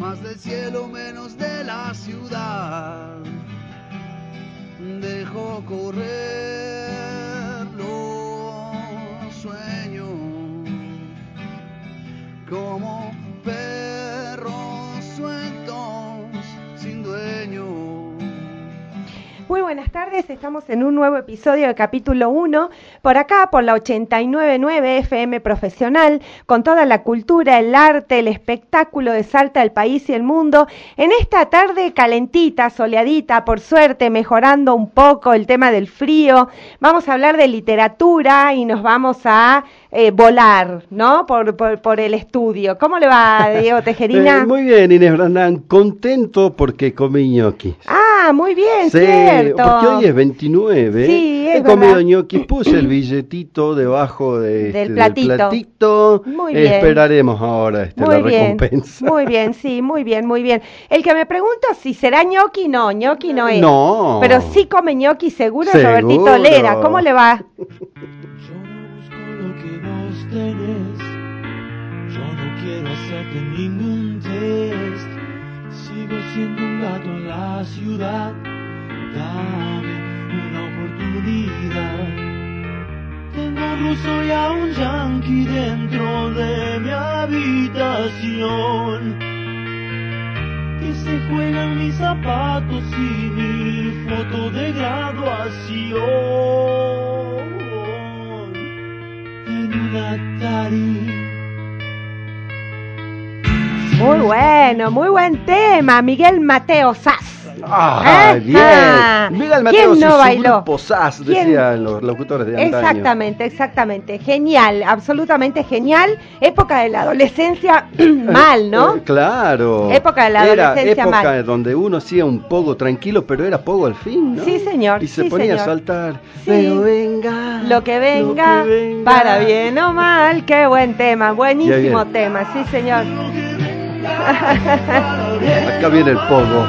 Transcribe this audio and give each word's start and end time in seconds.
más 0.00 0.22
del 0.22 0.38
cielo 0.38 0.88
menos 0.88 1.36
de 1.36 1.62
la 1.62 1.92
ciudad. 1.92 3.18
Dejo 4.78 5.62
correr 5.66 6.86
los 7.76 9.34
sueños 9.34 10.08
como 12.48 13.12
perros 13.44 15.04
sueltos 15.16 15.59
Muy 19.50 19.62
buenas 19.62 19.90
tardes, 19.90 20.30
estamos 20.30 20.70
en 20.70 20.84
un 20.84 20.94
nuevo 20.94 21.16
episodio 21.16 21.66
de 21.66 21.74
capítulo 21.74 22.30
1, 22.30 22.70
por 23.02 23.16
acá 23.18 23.48
por 23.50 23.64
la 23.64 23.74
899 23.74 24.98
FM 24.98 25.40
Profesional, 25.40 26.22
con 26.46 26.62
toda 26.62 26.86
la 26.86 27.02
cultura, 27.02 27.58
el 27.58 27.74
arte, 27.74 28.20
el 28.20 28.28
espectáculo 28.28 29.10
de 29.10 29.24
Salta, 29.24 29.60
el 29.60 29.72
país 29.72 30.08
y 30.08 30.12
el 30.12 30.22
mundo. 30.22 30.68
En 30.96 31.10
esta 31.20 31.46
tarde 31.46 31.92
calentita, 31.92 32.70
soleadita, 32.70 33.44
por 33.44 33.58
suerte, 33.58 34.08
mejorando 34.08 34.72
un 34.76 34.88
poco 34.88 35.32
el 35.32 35.48
tema 35.48 35.72
del 35.72 35.88
frío, 35.88 36.48
vamos 36.78 37.08
a 37.08 37.14
hablar 37.14 37.36
de 37.36 37.48
literatura 37.48 38.54
y 38.54 38.64
nos 38.64 38.84
vamos 38.84 39.18
a 39.24 39.64
eh, 39.90 40.12
volar, 40.12 40.84
¿no? 40.90 41.26
Por, 41.26 41.56
por, 41.56 41.82
por, 41.82 41.98
el 41.98 42.14
estudio. 42.14 42.78
¿Cómo 42.78 43.00
le 43.00 43.08
va, 43.08 43.50
Diego 43.60 43.82
Tejerina? 43.84 44.42
Eh, 44.42 44.46
muy 44.46 44.62
bien, 44.62 44.92
Inés 44.92 45.12
Brandán, 45.12 45.56
contento 45.66 46.54
porque 46.54 46.94
comí 46.94 47.28
ñoquis. 47.30 47.74
Ah, 47.88 48.09
muy 48.32 48.54
bien, 48.54 48.90
sí, 48.90 48.98
cierto. 48.98 49.62
porque 49.62 49.86
hoy 49.86 50.04
es 50.04 50.14
29. 50.14 51.06
Sí, 51.06 51.48
es 51.48 51.56
He 51.60 51.62
comido 51.62 51.92
verdad. 51.94 52.04
ñoquis, 52.06 52.46
puse 52.46 52.78
el 52.78 52.86
billetito 52.86 53.74
debajo 53.74 54.38
de, 54.40 54.72
Del 54.72 54.76
este, 54.76 54.94
platito. 54.94 55.34
platito. 55.36 56.22
Muy 56.26 56.54
bien. 56.54 56.72
Esperaremos 56.74 57.40
ahora 57.40 57.84
este, 57.84 58.00
Muy 58.04 58.14
la 58.14 58.20
bien, 58.22 58.58
recompensa. 58.58 59.04
muy 59.06 59.26
bien, 59.26 59.54
sí, 59.54 59.82
muy 59.82 60.04
bien, 60.04 60.26
muy 60.26 60.42
bien. 60.42 60.62
El 60.88 61.02
que 61.02 61.14
me 61.14 61.26
pregunta 61.26 61.68
si 61.80 61.94
será 61.94 62.22
ñoqui, 62.24 62.68
no, 62.68 62.92
ñoqui 62.92 63.32
no 63.32 63.48
es. 63.48 63.60
No. 63.60 64.18
Pero 64.20 64.40
sí 64.52 64.66
come 64.66 64.94
ñoqui 64.94 65.30
seguro, 65.30 65.70
Seguro. 65.70 65.88
Robertito 66.00 66.38
Lera. 66.38 66.80
¿Cómo 66.80 67.00
le 67.00 67.12
va? 67.12 67.44
Yo 67.58 67.64
no 67.64 68.86
busco 68.94 69.16
lo 69.40 69.54
que 69.56 69.78
vos 69.78 70.26
tenés. 70.30 70.98
Yo 72.14 72.20
no 72.20 72.62
quiero 72.62 72.88
hacerte 72.88 73.40
ningún 73.56 74.20
test. 74.22 74.99
Sigo 76.10 76.22
siendo 76.34 76.62
un 76.64 76.80
gato 76.80 77.08
en 77.08 77.28
la 77.28 77.64
ciudad. 77.64 78.32
Dame 79.14 79.94
una 80.48 80.60
oportunidad. 80.66 82.06
Tengo 83.32 83.64
un 83.64 83.78
ruso 83.86 84.24
y 84.24 84.30
a 84.32 84.50
un 84.50 84.70
yankee 84.72 85.44
dentro 85.44 86.30
de 86.32 86.80
mi 86.80 86.90
habitación. 86.90 88.40
Que 90.80 90.92
se 90.94 91.20
juegan 91.28 91.78
mis 91.78 91.94
zapatos 91.94 92.82
y 92.92 93.30
mi 93.30 93.92
foto 94.08 94.50
de 94.50 94.72
graduación 94.72 96.00
en 99.46 99.72
un 99.80 99.96
Atari. 99.96 101.29
Muy 104.00 104.18
bueno, 104.20 104.90
muy 104.90 105.08
buen 105.10 105.44
tema, 105.44 106.00
Miguel 106.02 106.40
Mateo 106.40 106.94
Sass. 106.94 107.36
Ah, 107.62 108.32
¿Eh? 108.36 108.40
bien. 108.40 109.38
Miguel 109.38 109.62
Mateo 109.62 109.90
¿Quién 109.92 110.00
no 110.00 110.12
su 110.12 110.16
bailó? 110.16 110.54
grupo 110.54 110.78
SAS, 110.78 111.20
¿Quién? 111.22 111.46
decían 111.46 111.84
los 111.84 112.02
locutores 112.02 112.46
de 112.46 112.54
antaño. 112.64 112.78
Exactamente, 112.88 113.44
exactamente. 113.44 114.18
Genial, 114.18 114.82
absolutamente 114.82 115.62
genial. 115.64 116.18
Época 116.40 116.78
de 116.78 116.88
la 116.88 117.02
adolescencia 117.02 117.86
mal, 117.98 118.70
¿no? 118.70 118.96
Eh, 118.96 119.02
claro. 119.04 119.90
Época 119.92 120.24
de 120.24 120.30
la 120.30 120.46
Era 120.48 120.66
adolescencia 120.68 121.02
época 121.02 121.22
mal. 121.22 121.44
donde 121.44 121.74
uno 121.74 121.98
hacía 121.98 122.24
un 122.24 122.40
poco 122.48 122.76
tranquilo, 122.78 123.26
pero 123.26 123.44
era 123.44 123.58
poco 123.58 123.84
al 123.86 123.94
fin, 123.94 124.36
¿no? 124.36 124.44
Sí, 124.44 124.58
señor, 124.60 125.02
Y 125.02 125.06
se 125.08 125.24
sí, 125.24 125.28
ponía 125.28 125.46
señor. 125.48 125.60
a 125.60 125.64
saltar. 125.64 126.12
Sí. 126.36 126.42
Pero 126.46 126.80
venga. 126.80 127.62
Lo 127.68 127.84
que 127.84 127.98
venga, 127.98 128.60
lo 128.60 128.64
que 128.64 128.70
venga. 128.70 129.04
para 129.04 129.38
bien 129.38 129.76
o 129.78 129.92
mal, 129.92 130.46
qué 130.46 130.66
buen 130.66 130.94
tema, 130.94 131.32
buenísimo 131.32 132.06
tema, 132.06 132.50
sí 132.54 132.64
señor. 132.70 133.04
Acá 135.78 135.88
viene 135.88 136.10
el 136.10 136.18
pogo. 136.18 136.66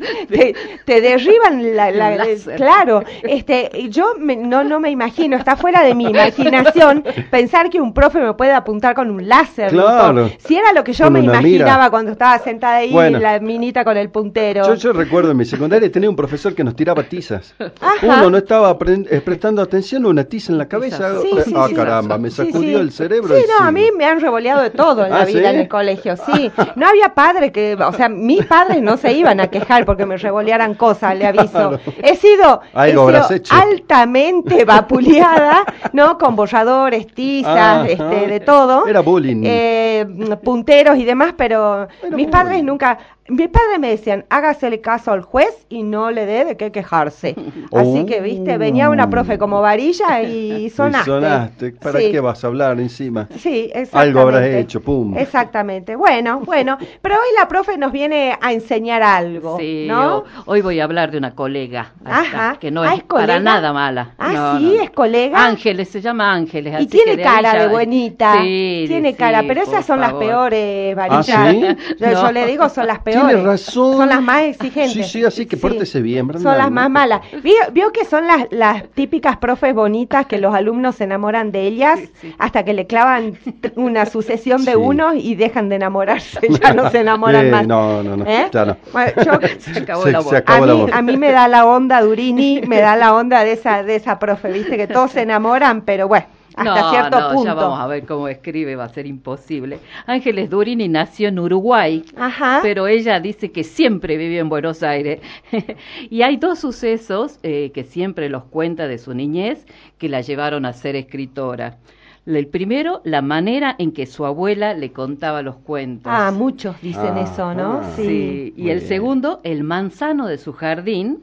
te, 0.28 0.54
te, 0.84 1.00
derriban 1.00 1.76
la, 1.76 1.90
la- 1.90 2.16
claro 2.56 3.02
este 3.22 3.70
yo 3.90 4.14
me- 4.18 4.36
no 4.36 4.64
no 4.64 4.80
me 4.80 4.90
imagino 4.90 5.36
está 5.36 5.56
fuera 5.56 5.82
de 5.82 5.94
mi 5.94 6.04
imaginación 6.06 7.04
pensar 7.30 7.70
que 7.70 7.80
un 7.80 7.92
profe 7.92 8.20
me 8.20 8.34
puede 8.34 8.52
apuntar 8.52 8.94
con 8.94 9.10
un 9.10 9.28
láser 9.28 9.70
Claro. 9.70 10.12
¿no? 10.12 10.30
si 10.38 10.56
era 10.56 10.72
lo 10.72 10.84
que 10.84 10.92
yo 10.92 11.04
Con 11.04 11.12
me 11.14 11.20
imaginaba 11.20 11.76
mira. 11.78 11.90
cuando 11.90 12.12
estaba 12.12 12.38
sentada 12.38 12.76
ahí 12.76 12.92
Bueno. 12.92 13.18
la 13.18 13.38
minita 13.40 13.84
con 13.84 13.96
el 13.96 14.10
puntero 14.10 14.66
Yo, 14.66 14.74
yo 14.74 14.92
recuerdo 14.92 15.30
en 15.32 15.36
mi 15.36 15.44
secundaria 15.44 15.90
tenía 15.90 16.08
un 16.10 16.16
profesor 16.16 16.54
que 16.54 16.64
nos 16.64 16.74
tiraba 16.76 17.02
tizas. 17.04 17.54
Ajá. 17.80 18.18
Uno 18.18 18.30
no 18.30 18.38
estaba 18.38 18.76
eh, 18.86 19.20
prestando 19.24 19.62
atención, 19.62 20.04
una 20.06 20.24
tiza 20.24 20.52
en 20.52 20.58
la 20.58 20.68
cabeza. 20.68 21.20
Sí, 21.22 21.28
eh, 21.36 21.42
sí, 21.44 21.52
ah, 21.56 21.66
sí. 21.68 21.74
caramba, 21.74 22.18
me 22.18 22.30
sacudió 22.30 22.78
sí. 22.78 22.82
el 22.84 22.92
cerebro. 22.92 23.36
Sí, 23.36 23.42
no, 23.48 23.64
a 23.66 23.70
mí 23.70 23.88
me 23.96 24.04
han 24.04 24.20
revoleado 24.20 24.62
de 24.62 24.70
todo 24.70 25.04
en 25.04 25.10
la 25.14 25.20
¿Ah, 25.22 25.24
vida 25.24 25.40
sí? 25.50 25.54
en 25.54 25.60
el 25.60 25.68
colegio, 25.68 26.16
sí. 26.16 26.50
No 26.76 26.86
había 26.86 27.14
padre 27.14 27.52
que, 27.52 27.74
o 27.74 27.92
sea, 27.92 28.08
mis 28.08 28.44
padres 28.46 28.82
no 28.82 28.96
se 28.96 29.12
iban 29.12 29.40
a 29.40 29.48
quejar 29.48 29.84
porque 29.90 30.06
me 30.06 30.16
revolearan 30.16 30.74
cosas, 30.74 31.18
le 31.18 31.26
aviso. 31.26 31.50
Claro. 31.50 31.80
He 32.00 32.14
sido, 32.14 32.60
he 32.76 33.42
altamente 33.50 34.64
vapuleada, 34.64 35.64
¿no? 35.92 36.16
Con 36.16 36.36
borradores, 36.36 37.08
tizas, 37.08 37.88
este, 37.88 38.28
de 38.28 38.38
todo. 38.38 38.86
Era 38.86 39.00
bullying. 39.00 39.42
Eh, 39.44 40.06
punteros 40.44 40.96
y 40.96 41.04
demás, 41.04 41.34
pero 41.36 41.88
Era 42.04 42.16
mis 42.16 42.28
padres 42.28 42.62
nunca... 42.62 42.98
Mis 43.30 43.48
padres 43.48 43.78
me 43.78 43.88
decían, 43.90 44.24
hágasele 44.28 44.80
caso 44.80 45.12
al 45.12 45.22
juez 45.22 45.66
y 45.68 45.82
no 45.84 46.10
le 46.10 46.26
dé 46.26 46.44
de 46.44 46.56
qué 46.56 46.72
quejarse. 46.72 47.34
Así 47.72 48.04
que, 48.06 48.20
viste, 48.20 48.58
venía 48.58 48.90
una 48.90 49.08
profe 49.08 49.38
como 49.38 49.60
varilla 49.60 50.22
y 50.22 50.52
Y 50.66 50.70
sonaste. 50.70 51.10
sonaste. 51.10 51.72
¿Para 51.72 52.00
Sí. 52.00 52.10
qué 52.10 52.20
vas 52.20 52.42
a 52.42 52.46
hablar 52.48 52.80
encima? 52.80 53.28
Sí, 53.38 53.70
exactamente. 53.72 53.98
Algo 53.98 54.20
habrás 54.20 54.46
hecho, 54.46 54.80
pum. 54.82 55.16
Exactamente. 55.16 55.94
Bueno, 55.96 56.40
bueno, 56.40 56.76
pero 57.00 57.14
hoy 57.14 57.28
la 57.38 57.46
profe 57.48 57.78
nos 57.78 57.92
viene 57.92 58.36
a 58.40 58.52
enseñar 58.52 59.02
algo, 59.02 59.58
Sí, 59.58 59.86
¿no? 59.88 60.18
ho- 60.18 60.24
hoy 60.46 60.60
voy 60.60 60.80
a 60.80 60.84
hablar 60.84 61.10
de 61.10 61.18
una 61.18 61.34
colega, 61.34 61.92
Ajá. 62.04 62.56
que 62.60 62.70
no 62.70 62.82
Ah, 62.82 62.94
es, 62.94 63.02
para 63.04 63.38
nada 63.38 63.72
mala. 63.72 64.10
Ah, 64.18 64.32
No, 64.32 64.58
sí, 64.58 64.64
no, 64.64 64.74
no. 64.74 64.82
es 64.82 64.90
colega. 64.90 65.44
Ángeles, 65.46 65.88
se 65.88 66.00
llama 66.00 66.32
Ángeles. 66.32 66.72
Y 66.72 66.76
así 66.76 66.86
tiene 66.86 67.12
que 67.12 67.16
de 67.18 67.22
cara 67.22 67.52
de 67.52 67.58
ya- 67.60 67.68
buenita. 67.68 68.32
Sí, 68.42 68.84
tiene 68.88 69.10
sí, 69.12 69.16
cara, 69.16 69.44
pero 69.46 69.62
esas 69.62 69.86
son 69.86 70.00
las 70.00 70.14
peores, 70.14 70.96
¿Ah, 70.98 71.08
varilla. 71.08 71.50
sí? 71.52 71.60
yo, 71.98 72.10
yo 72.10 72.22
No. 72.24 72.32
le 72.32 72.46
digo, 72.46 72.68
son 72.68 72.86
las 72.86 73.02
Tiene 73.04 73.19
peores. 73.28 73.44
razón. 73.44 73.96
Son 73.96 74.08
las 74.08 74.22
más 74.22 74.42
exigentes. 74.42 74.92
Sí, 74.92 75.02
sí, 75.20 75.24
así 75.24 75.46
que 75.46 75.56
pórtese 75.56 76.00
bien, 76.00 76.26
Brenda, 76.26 76.48
Son 76.50 76.58
las 76.58 76.70
más 76.70 76.90
malas. 76.90 77.20
¿Vio, 77.42 77.54
vio 77.72 77.92
que 77.92 78.04
son 78.04 78.26
las, 78.26 78.46
las 78.50 78.88
típicas 78.90 79.36
profes 79.38 79.74
bonitas 79.74 80.26
que 80.26 80.38
los 80.38 80.54
alumnos 80.54 80.96
se 80.96 81.04
enamoran 81.04 81.52
de 81.52 81.62
ellas 81.66 82.00
hasta 82.38 82.64
que 82.64 82.72
le 82.72 82.86
clavan 82.86 83.38
una 83.76 84.06
sucesión 84.06 84.64
de 84.64 84.72
Sí. 84.72 84.76
unos 84.76 85.14
y 85.16 85.34
dejan 85.34 85.68
de 85.68 85.76
enamorarse, 85.76 86.40
ya 86.62 86.72
no 86.74 86.90
se 86.90 87.00
enamoran 87.00 87.46
Eh, 87.46 87.50
más. 87.50 87.66
no, 87.66 88.02
no, 88.02 88.16
no, 88.16 88.24
¿Eh? 88.26 88.48
ya 88.52 88.64
no. 88.64 88.76
Bueno, 88.92 89.12
yo- 89.24 89.48
Se 89.60 89.80
acabó 89.80 90.02
Se- 90.02 90.08
el 90.10 90.14
se 90.14 90.18
amor. 90.20 90.36
acabó 90.36 90.64
a, 90.64 90.68
el 90.70 90.76
mí, 90.76 90.86
a 90.92 91.02
mí 91.02 91.16
me 91.16 91.32
da 91.32 91.48
la 91.48 91.66
onda 91.66 92.00
Durini, 92.00 92.60
me 92.66 92.80
da 92.80 92.96
la 92.96 93.14
onda 93.14 93.44
de 93.44 93.52
esa 93.52 93.82
de 93.82 93.96
esa 93.96 94.18
profe, 94.18 94.50
viste 94.52 94.76
que 94.76 94.86
todos 94.86 95.12
se 95.12 95.22
enamoran, 95.22 95.82
pero 95.82 96.08
bueno, 96.08 96.26
hasta 96.56 96.64
no, 96.82 96.90
cierto 96.90 97.20
no, 97.20 97.28
punto. 97.34 97.44
ya 97.44 97.54
vamos 97.54 97.78
a 97.80 97.86
ver 97.86 98.04
cómo 98.06 98.28
escribe, 98.28 98.76
va 98.76 98.84
a 98.84 98.88
ser 98.88 99.06
imposible. 99.06 99.78
Ángeles 100.06 100.50
Durini 100.50 100.88
nació 100.88 101.28
en 101.28 101.38
Uruguay, 101.38 102.04
Ajá. 102.16 102.60
pero 102.62 102.86
ella 102.86 103.20
dice 103.20 103.52
que 103.52 103.64
siempre 103.64 104.16
vivió 104.16 104.40
en 104.40 104.48
Buenos 104.48 104.82
Aires. 104.82 105.20
y 106.10 106.22
hay 106.22 106.36
dos 106.36 106.58
sucesos 106.58 107.38
eh, 107.42 107.70
que 107.74 107.84
siempre 107.84 108.28
los 108.28 108.44
cuenta 108.44 108.88
de 108.88 108.98
su 108.98 109.14
niñez 109.14 109.66
que 109.98 110.08
la 110.08 110.20
llevaron 110.20 110.64
a 110.66 110.72
ser 110.72 110.96
escritora. 110.96 111.78
El 112.26 112.46
primero, 112.48 113.00
la 113.04 113.22
manera 113.22 113.74
en 113.78 113.92
que 113.92 114.06
su 114.06 114.26
abuela 114.26 114.74
le 114.74 114.92
contaba 114.92 115.42
los 115.42 115.56
cuentos. 115.56 116.12
Ah, 116.14 116.30
muchos 116.30 116.80
dicen 116.82 117.14
Ah, 117.16 117.22
eso, 117.22 117.54
¿no? 117.54 117.80
ah. 117.82 117.92
Sí, 117.96 118.52
y 118.56 118.62
Muy 118.62 118.70
el 118.70 118.78
bien. 118.78 118.88
segundo, 118.88 119.40
el 119.42 119.64
manzano 119.64 120.26
de 120.26 120.36
su 120.38 120.52
jardín, 120.52 121.20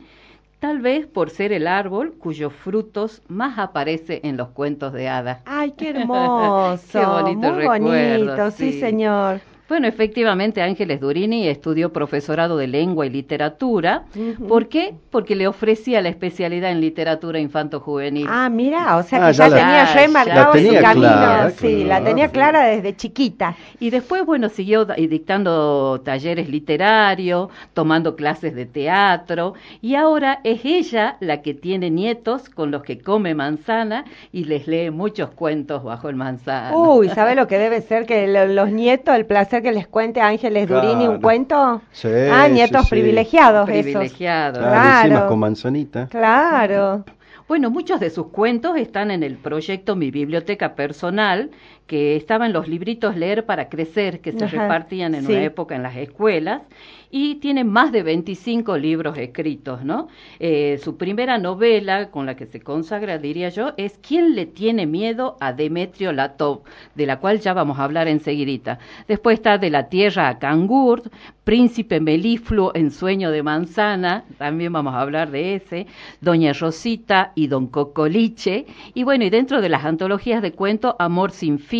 tal 0.59 0.79
vez 0.81 1.07
por 1.07 1.29
ser 1.29 1.51
el 1.53 1.67
árbol 1.67 2.17
cuyos 2.17 2.53
frutos 2.53 3.23
más 3.27 3.57
aparece 3.59 4.21
en 4.23 4.37
los 4.37 4.49
cuentos 4.49 4.93
de 4.93 5.09
hadas. 5.09 5.45
Ay, 5.45 5.71
qué 5.75 5.89
hermoso. 5.89 6.89
Qué 6.91 7.05
bonito 7.05 7.51
Muy 7.51 7.53
recuerdo, 7.53 8.39
bonito, 8.39 8.51
sí, 8.51 8.71
sí. 8.71 8.73
señor. 8.73 9.41
Bueno, 9.69 9.87
efectivamente, 9.87 10.61
Ángeles 10.61 11.01
Durini 11.01 11.47
estudió 11.49 11.91
profesorado 11.91 12.55
de 12.57 12.67
lengua 12.67 13.05
y 13.05 13.09
literatura. 13.09 14.05
¿Por 14.47 14.69
qué? 14.69 14.93
Porque 15.11 15.35
le 15.35 15.45
ofrecía 15.47 16.01
la 16.01 16.07
especialidad 16.07 16.71
en 16.71 16.79
literatura 16.79 17.37
infanto-juvenil. 17.39 18.27
Ah, 18.29 18.49
mira, 18.49 18.95
o 18.95 19.03
sea 19.03 19.27
Ah, 19.27 19.31
que 19.31 19.37
ya 19.37 19.49
ya, 19.49 19.49
la- 19.49 19.57
tenía 19.61 19.85
ya 19.85 19.93
remarcado 19.93 20.53
su 20.53 20.73
camino. 20.81 21.07
clara, 21.07 21.49
sí, 21.51 21.83
claro, 21.83 21.87
la 21.87 22.03
tenía 22.03 22.25
sí. 22.27 22.31
clara 22.31 22.63
desde 22.65 22.95
chiquita. 22.95 23.55
Y 23.81 23.89
después, 23.89 24.25
bueno, 24.25 24.47
siguió 24.47 24.85
dictando 24.85 26.01
talleres 26.03 26.47
literarios, 26.49 27.49
tomando 27.73 28.15
clases 28.15 28.55
de 28.55 28.65
teatro, 28.65 29.53
y 29.81 29.95
ahora 29.95 30.39
es 30.45 30.63
ella 30.63 31.17
la 31.19 31.41
que 31.41 31.53
tiene 31.53 31.89
nietos 31.89 32.49
con 32.49 32.71
los 32.71 32.83
que 32.83 32.99
come 32.99 33.35
manzana 33.35 34.05
y 34.31 34.45
les 34.45 34.67
lee 34.67 34.91
muchos 34.91 35.31
cuentos 35.31 35.83
bajo 35.83 36.07
el 36.07 36.15
manzano. 36.15 36.77
Uy, 36.93 37.09
¿sabe 37.09 37.35
lo 37.35 37.47
que 37.47 37.57
debe 37.57 37.81
ser 37.81 38.05
que 38.05 38.27
lo- 38.27 38.45
los 38.47 38.71
nietos, 38.71 39.13
el 39.13 39.25
placer 39.25 39.56
que 39.61 39.71
les 39.71 39.87
cuente 39.87 40.21
a 40.21 40.27
Ángeles 40.27 40.67
Durini 40.67 41.07
un 41.07 41.21
cuento? 41.21 41.81
Sí, 41.91 42.07
ah, 42.31 42.47
nietos 42.47 42.81
sí, 42.81 42.87
sí. 42.87 42.89
privilegiados 42.91 43.69
esos. 43.69 43.83
Privilegiados. 43.83 44.59
Claro, 44.59 45.27
con 45.27 45.39
manzanita. 45.39 46.07
Claro. 46.07 47.03
Bueno, 47.47 47.69
muchos 47.69 48.01
de 48.01 48.09
sus 48.09 48.27
cuentos 48.27 48.75
están 48.75 49.09
en 49.09 49.23
el 49.23 49.37
proyecto 49.37 49.95
Mi 49.95 50.11
Biblioteca 50.11 50.75
Personal, 50.75 51.49
que 51.87 52.15
estaba 52.15 52.45
en 52.45 52.53
los 52.53 52.67
libritos 52.67 53.15
Leer 53.15 53.45
para 53.45 53.69
Crecer, 53.69 54.21
que 54.21 54.33
se 54.33 54.45
Ajá, 54.45 54.63
repartían 54.63 55.15
en 55.15 55.25
sí. 55.25 55.31
una 55.31 55.43
época 55.43 55.75
en 55.75 55.83
las 55.83 55.95
escuelas, 55.95 56.61
y 57.09 57.35
tiene 57.35 57.63
más 57.63 57.91
de 57.93 58.03
25 58.03 58.77
libros 58.77 59.17
escritos, 59.17 59.83
¿no? 59.83 60.09
Eh, 60.39 60.77
su 60.83 60.97
primera 60.97 61.37
novela 61.37 62.11
con 62.11 62.25
la 62.25 62.35
que 62.35 62.45
se 62.45 62.59
consagra, 62.59 63.17
diría 63.17 63.47
yo, 63.49 63.73
es 63.77 63.97
¿Quién 64.05 64.35
le 64.35 64.45
tiene 64.45 64.85
miedo 64.85 65.37
a 65.39 65.53
Demetrio 65.53 66.11
Latov? 66.11 66.63
de 66.95 67.05
la 67.05 67.19
cual 67.19 67.39
ya 67.39 67.53
vamos 67.53 67.79
a 67.79 67.85
hablar 67.85 68.09
enseguidita. 68.09 68.79
Después 69.07 69.35
está 69.35 69.57
De 69.57 69.69
la 69.69 69.87
Tierra 69.87 70.27
a 70.27 70.37
Cangur, 70.37 71.03
Príncipe 71.45 72.01
Melifluo 72.01 72.73
en 72.75 72.91
Sueño 72.91 73.31
de 73.31 73.41
Manzana, 73.41 74.25
también 74.37 74.73
vamos 74.73 74.93
a 74.93 74.99
hablar 74.99 75.31
de 75.31 75.55
ese, 75.55 75.87
Doña 76.19 76.51
Rosita 76.51 77.31
y 77.35 77.47
Don 77.47 77.67
Cocoliche, 77.67 78.65
y 78.93 79.03
bueno, 79.03 79.23
y 79.23 79.29
dentro 79.29 79.61
de 79.61 79.69
las 79.69 79.85
antologías 79.85 80.41
de 80.41 80.51
cuento, 80.51 80.97
Amor 80.99 81.31
sin 81.31 81.57
fin, 81.57 81.76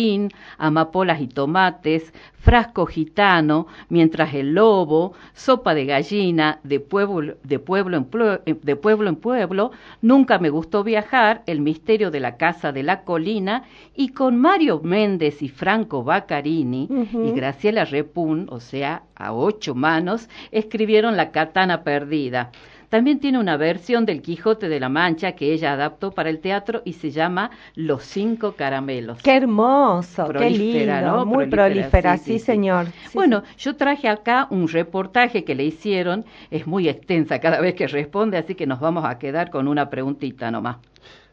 Amapolas 0.58 1.20
y 1.20 1.28
Tomates, 1.28 2.12
Frasco 2.40 2.86
Gitano, 2.86 3.66
Mientras 3.88 4.32
el 4.34 4.54
Lobo, 4.54 5.12
Sopa 5.34 5.74
de 5.74 5.84
Gallina, 5.86 6.60
De 6.62 6.80
Pueblo, 6.80 7.34
de 7.42 7.58
pueblo, 7.58 7.96
en, 7.96 8.10
Pue- 8.10 8.40
de 8.44 8.76
pueblo 8.76 9.08
en 9.08 9.16
Pueblo, 9.16 9.70
Nunca 10.02 10.38
me 10.38 10.50
gustó 10.50 10.84
viajar, 10.84 11.42
El 11.46 11.60
misterio 11.60 12.10
de 12.10 12.20
la 12.20 12.36
Casa 12.36 12.72
de 12.72 12.82
la 12.82 13.02
Colina, 13.02 13.64
y 13.94 14.08
con 14.10 14.36
Mario 14.38 14.80
Méndez 14.82 15.42
y 15.42 15.48
Franco 15.48 16.04
Baccarini 16.04 16.88
y 17.24 17.32
Graciela 17.32 17.84
Repun, 17.84 18.46
o 18.50 18.60
sea, 18.60 19.02
a 19.16 19.32
ocho 19.32 19.74
manos, 19.74 20.28
escribieron 20.52 21.16
La 21.16 21.30
Katana 21.32 21.82
Perdida. 21.82 22.50
También 22.88 23.18
tiene 23.20 23.38
una 23.38 23.58
versión 23.58 24.06
del 24.06 24.22
Quijote 24.22 24.70
de 24.70 24.80
la 24.80 24.88
Mancha 24.88 25.32
que 25.32 25.52
ella 25.52 25.74
adaptó 25.74 26.12
para 26.12 26.30
el 26.30 26.38
teatro 26.40 26.80
y 26.86 26.94
se 26.94 27.10
llama 27.10 27.50
Los 27.74 28.04
Cinco 28.04 28.52
Caramelos. 28.52 29.20
Qué 29.22 29.36
hermoso, 29.36 30.24
qué 30.24 30.32
Prolífera, 30.32 31.02
lindo, 31.02 31.16
¿no? 31.18 31.26
muy 31.26 31.44
Prolífera, 31.46 31.66
prolífera, 31.68 32.16
sí, 32.16 32.27
sí, 32.28 32.38
señor. 32.38 32.86
Sí, 32.86 33.10
bueno, 33.14 33.42
yo 33.58 33.76
traje 33.76 34.08
acá 34.08 34.46
un 34.50 34.68
reportaje 34.68 35.44
que 35.44 35.54
le 35.54 35.64
hicieron, 35.64 36.24
es 36.50 36.66
muy 36.66 36.88
extensa 36.88 37.40
cada 37.40 37.60
vez 37.60 37.74
que 37.74 37.86
responde, 37.86 38.38
así 38.38 38.54
que 38.54 38.66
nos 38.66 38.80
vamos 38.80 39.04
a 39.04 39.18
quedar 39.18 39.50
con 39.50 39.66
una 39.68 39.90
preguntita 39.90 40.50
nomás. 40.50 40.76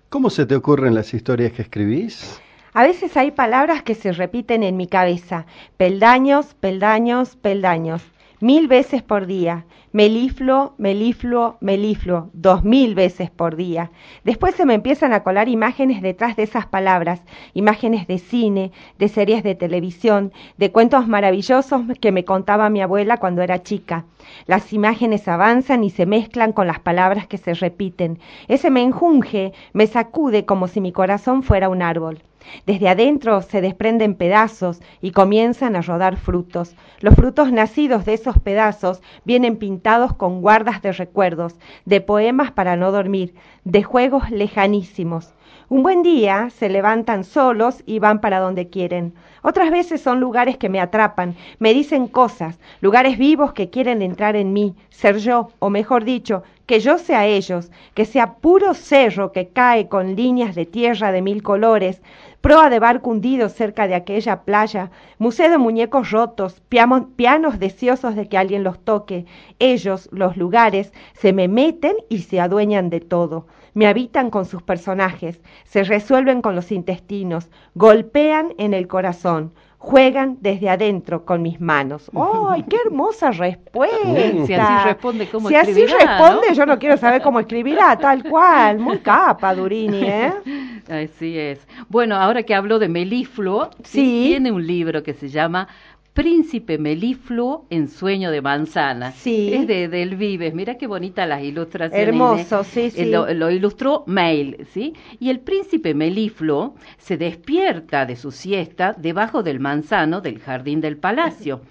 ¿Cómo 0.10 0.30
se 0.30 0.46
te 0.46 0.56
ocurren 0.56 0.94
las 0.94 1.14
historias 1.14 1.52
que 1.52 1.62
escribís? 1.62 2.42
A 2.74 2.84
veces 2.84 3.16
hay 3.16 3.32
palabras 3.32 3.84
que 3.84 3.96
se 3.96 4.12
repiten 4.12 4.62
en 4.64 4.76
mi 4.76 4.88
cabeza. 4.88 5.46
Peldaños, 5.78 6.56
peldaños, 6.56 7.36
peldaños. 7.38 8.02
Mil 8.46 8.68
veces 8.68 9.02
por 9.02 9.26
día. 9.26 9.66
Melifluo, 9.92 10.76
melifluo, 10.78 11.58
melifluo. 11.62 12.30
Dos 12.34 12.64
mil 12.64 12.94
veces 12.94 13.32
por 13.32 13.56
día. 13.56 13.90
Después 14.24 14.54
se 14.54 14.68
me 14.68 14.76
empiezan 14.76 15.14
a 15.14 15.24
colar 15.24 15.50
imágenes 15.50 16.04
detrás 16.04 16.36
de 16.36 16.44
esas 16.44 16.68
palabras. 16.68 17.24
Imágenes 17.56 18.06
de 18.06 18.20
cine, 18.20 18.72
de 19.00 19.08
series 19.08 19.42
de 19.42 19.56
televisión, 19.56 20.32
de 20.58 20.72
cuentos 20.72 21.08
maravillosos 21.08 21.82
que 22.00 22.12
me 22.12 22.24
contaba 22.24 22.70
mi 22.70 22.84
abuela 22.84 23.18
cuando 23.18 23.42
era 23.42 23.64
chica. 23.64 24.06
Las 24.46 24.74
imágenes 24.74 25.28
avanzan 25.28 25.84
y 25.84 25.90
se 25.90 26.06
mezclan 26.06 26.54
con 26.54 26.68
las 26.68 26.80
palabras 26.80 27.26
que 27.26 27.40
se 27.40 27.56
repiten. 27.56 28.20
Ese 28.48 28.70
me 28.70 28.84
enjunge, 28.84 29.54
me 29.74 29.88
sacude 29.88 30.46
como 30.46 30.68
si 30.68 30.82
mi 30.82 30.92
corazón 30.92 31.42
fuera 31.42 31.68
un 31.68 31.82
árbol. 31.82 32.20
Desde 32.66 32.90
adentro 32.90 33.42
se 33.42 33.62
desprenden 33.62 34.16
pedazos 34.16 34.82
y 35.02 35.12
comienzan 35.12 35.76
a 35.76 35.82
rodar 35.82 36.18
frutos. 36.18 36.76
Los 37.00 37.16
frutos 37.16 37.52
nacidos 37.52 38.06
de 38.06 38.14
esos 38.14 38.40
pedazos 38.40 39.02
vienen 39.24 39.58
pintados 39.58 40.14
con 40.14 40.42
guardas 40.42 40.82
de 40.82 40.92
recuerdos, 40.92 41.56
de 41.86 42.02
poemas 42.02 42.52
para 42.52 42.76
no 42.76 42.92
dormir, 42.92 43.36
de 43.64 43.84
juegos 43.84 44.30
lejanísimos. 44.32 45.34
Un 45.68 45.82
buen 45.82 46.04
día 46.04 46.52
se 46.52 46.70
levantan 46.70 47.24
solos 47.24 47.82
y 47.88 47.98
van 47.98 48.22
para 48.22 48.40
donde 48.40 48.70
quieren. 48.70 49.16
Otras 49.42 49.72
veces 49.72 50.00
son 50.00 50.20
lugares 50.20 50.58
que 50.58 50.70
me 50.70 50.80
atrapan, 50.80 51.36
me 51.58 51.74
dicen 51.74 52.08
cosas, 52.08 52.60
lugares 52.82 53.18
vivos 53.18 53.54
que 53.54 53.72
quieren 53.72 54.04
entrar 54.04 54.36
en 54.36 54.54
mí, 54.54 54.76
ser 54.90 55.18
yo, 55.18 55.50
o 55.58 55.72
mejor 55.72 56.04
dicho, 56.04 56.44
que 56.66 56.80
yo 56.80 56.98
sea 56.98 57.28
ellos, 57.28 57.72
que 57.94 58.06
sea 58.06 58.36
puro 58.36 58.74
cerro 58.74 59.32
que 59.32 59.50
cae 59.50 59.88
con 59.88 60.16
líneas 60.16 60.56
de 60.56 60.66
tierra 60.66 61.12
de 61.12 61.22
mil 61.22 61.44
colores, 61.44 62.02
proa 62.42 62.70
de 62.70 62.80
barco 62.80 63.10
hundido 63.10 63.50
cerca 63.50 63.88
de 63.88 63.96
aquella 63.96 64.44
playa, 64.44 64.92
museo 65.18 65.50
de 65.50 65.58
muñecos 65.58 66.12
rotos, 66.12 66.62
pianos 66.70 67.60
deseosos 67.60 68.16
de 68.16 68.28
que 68.28 68.38
alguien 68.38 68.64
los 68.64 68.80
toque. 68.80 69.26
Ellos, 69.60 70.10
los 70.12 70.38
lugares, 70.38 70.94
se 71.14 71.34
me 71.34 71.48
meten 71.48 71.96
y 72.10 72.20
se 72.20 72.40
adueñan 72.40 72.90
de 72.90 73.00
todo. 73.00 73.48
Me 73.74 73.88
habitan 73.88 74.30
con 74.30 74.46
sus 74.46 74.62
personajes, 74.62 75.42
se 75.66 75.84
resuelven 75.84 76.42
con 76.42 76.56
los 76.56 76.72
intestinos, 76.72 77.50
golpean 77.74 78.54
en 78.58 78.74
el 78.74 78.88
corazón, 78.88 79.54
juegan 79.78 80.38
desde 80.42 80.70
adentro 80.70 81.26
con 81.26 81.42
mis 81.42 81.60
manos. 81.62 82.10
¡Ay, 82.50 82.64
qué 82.70 82.78
hermosa 82.86 83.32
respuesta! 83.32 83.98
Si 84.46 84.54
así 84.54 84.84
responde, 84.86 85.30
¿cómo 85.30 85.50
Si 85.50 85.56
así 85.56 85.86
responde, 85.86 86.48
no? 86.50 86.54
yo 86.54 86.66
no 86.66 86.80
quiero 86.80 86.98
saber 86.98 87.22
cómo 87.22 87.40
escribirá, 87.40 87.98
tal 87.98 88.24
cual. 88.24 88.80
Muy 88.80 89.00
capa, 89.00 89.54
Durini, 89.54 90.04
¿eh? 90.04 90.34
Así 90.90 91.38
es. 91.38 91.68
Bueno, 91.90 92.16
ahora 92.16 92.44
que 92.44 92.54
hablo 92.54 92.78
de 92.78 92.88
Melifluo, 92.90 93.70
Sí. 93.84 94.28
tiene 94.30 94.52
un 94.52 94.66
libro 94.66 95.02
que 95.02 95.14
se 95.16 95.30
llama 95.30 95.68
Príncipe 96.16 96.78
Melifluo 96.78 97.68
en 97.70 97.90
Sueño 97.90 98.32
de 98.32 98.42
Manzana. 98.42 99.12
Sí. 99.12 99.54
Es 99.54 99.68
de 99.68 99.90
Del 99.90 100.16
Vives. 100.16 100.54
Mira 100.54 100.78
qué 100.78 100.88
bonitas 100.88 101.28
las 101.28 101.44
ilustraciones. 101.44 102.08
Hermoso, 102.08 102.56
Inés. 102.60 102.68
sí, 102.68 102.80
Eh, 102.82 102.92
sí. 102.92 103.06
Lo, 103.06 103.32
lo 103.34 103.52
ilustró 103.52 104.04
Mail, 104.08 104.66
¿sí? 104.74 104.94
Y 105.20 105.30
el 105.30 105.42
príncipe 105.42 105.94
Melifluo 105.94 106.76
se 106.98 107.18
despierta 107.18 108.06
de 108.06 108.16
su 108.16 108.32
siesta 108.32 108.94
debajo 108.98 109.44
del 109.44 109.60
manzano 109.60 110.22
del 110.22 110.40
jardín 110.40 110.80
del 110.82 110.98
palacio. 110.98 111.62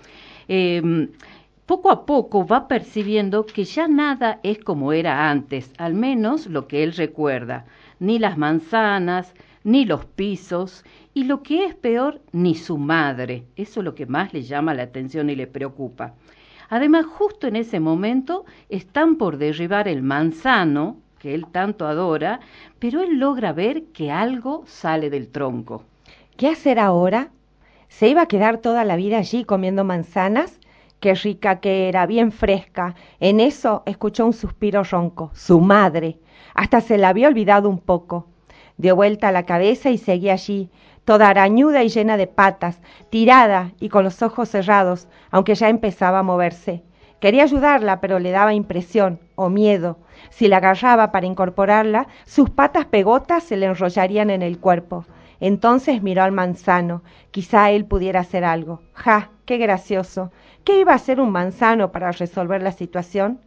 Eh, 0.46 1.08
poco 1.66 1.90
a 1.90 2.04
poco 2.04 2.46
va 2.46 2.68
percibiendo 2.68 3.46
que 3.46 3.64
ya 3.64 3.88
nada 3.88 4.40
es 4.42 4.58
como 4.58 4.92
era 4.92 5.30
antes, 5.30 5.72
al 5.78 5.94
menos 5.94 6.46
lo 6.46 6.68
que 6.68 6.82
él 6.84 6.92
recuerda, 6.92 7.64
ni 7.98 8.18
las 8.18 8.36
manzanas, 8.36 9.34
ni 9.64 9.84
los 9.86 10.04
pisos, 10.04 10.84
y 11.14 11.24
lo 11.24 11.42
que 11.42 11.64
es 11.64 11.74
peor, 11.74 12.20
ni 12.32 12.54
su 12.54 12.78
madre. 12.78 13.46
Eso 13.56 13.80
es 13.80 13.84
lo 13.84 13.94
que 13.94 14.06
más 14.06 14.32
le 14.32 14.42
llama 14.42 14.74
la 14.74 14.84
atención 14.84 15.30
y 15.30 15.34
le 15.34 15.46
preocupa. 15.46 16.14
Además, 16.68 17.06
justo 17.06 17.46
en 17.46 17.56
ese 17.56 17.80
momento 17.80 18.44
están 18.68 19.16
por 19.16 19.38
derribar 19.38 19.88
el 19.88 20.02
manzano, 20.02 20.98
que 21.18 21.34
él 21.34 21.46
tanto 21.50 21.86
adora, 21.86 22.40
pero 22.78 23.00
él 23.00 23.18
logra 23.18 23.52
ver 23.52 23.84
que 23.94 24.10
algo 24.10 24.64
sale 24.66 25.08
del 25.08 25.28
tronco. 25.28 25.84
¿Qué 26.36 26.48
hacer 26.48 26.78
ahora? 26.78 27.30
¿Se 27.88 28.08
iba 28.08 28.22
a 28.22 28.26
quedar 28.26 28.58
toda 28.58 28.84
la 28.84 28.96
vida 28.96 29.18
allí 29.18 29.44
comiendo 29.44 29.84
manzanas? 29.84 30.60
Qué 31.00 31.14
rica 31.14 31.60
que 31.60 31.88
era, 31.88 32.06
bien 32.06 32.32
fresca. 32.32 32.94
En 33.20 33.40
eso 33.40 33.82
escuchó 33.86 34.26
un 34.26 34.32
suspiro 34.32 34.82
ronco. 34.82 35.30
Su 35.34 35.60
madre. 35.60 36.18
Hasta 36.54 36.80
se 36.80 36.98
la 36.98 37.10
había 37.10 37.28
olvidado 37.28 37.68
un 37.68 37.78
poco. 37.78 38.26
Dio 38.76 38.96
vuelta 38.96 39.32
la 39.32 39.44
cabeza 39.44 39.90
y 39.90 39.98
seguía 39.98 40.32
allí, 40.32 40.70
toda 41.04 41.28
arañuda 41.28 41.84
y 41.84 41.88
llena 41.88 42.16
de 42.16 42.26
patas, 42.26 42.80
tirada 43.10 43.72
y 43.78 43.88
con 43.88 44.04
los 44.04 44.22
ojos 44.22 44.48
cerrados, 44.48 45.06
aunque 45.30 45.54
ya 45.54 45.68
empezaba 45.68 46.20
a 46.20 46.24
moverse. 46.24 46.82
Quería 47.20 47.44
ayudarla, 47.44 48.00
pero 48.00 48.18
le 48.18 48.32
daba 48.32 48.52
impresión 48.52 49.20
o 49.36 49.48
miedo. 49.48 49.98
Si 50.30 50.48
la 50.48 50.58
agarraba 50.58 51.12
para 51.12 51.26
incorporarla, 51.26 52.08
sus 52.26 52.50
patas 52.50 52.86
pegotas 52.86 53.44
se 53.44 53.56
le 53.56 53.66
enrollarían 53.66 54.30
en 54.30 54.42
el 54.42 54.58
cuerpo. 54.58 55.06
Entonces 55.40 56.02
miró 56.02 56.22
al 56.22 56.32
manzano. 56.32 57.02
Quizá 57.30 57.70
él 57.70 57.84
pudiera 57.84 58.20
hacer 58.20 58.44
algo. 58.44 58.82
¡Ja! 58.92 59.30
¡Qué 59.46 59.58
gracioso! 59.58 60.32
¿Qué 60.64 60.80
iba 60.80 60.92
a 60.92 60.96
hacer 60.96 61.20
un 61.20 61.30
manzano 61.30 61.92
para 61.92 62.12
resolver 62.12 62.62
la 62.62 62.72
situación? 62.72 63.40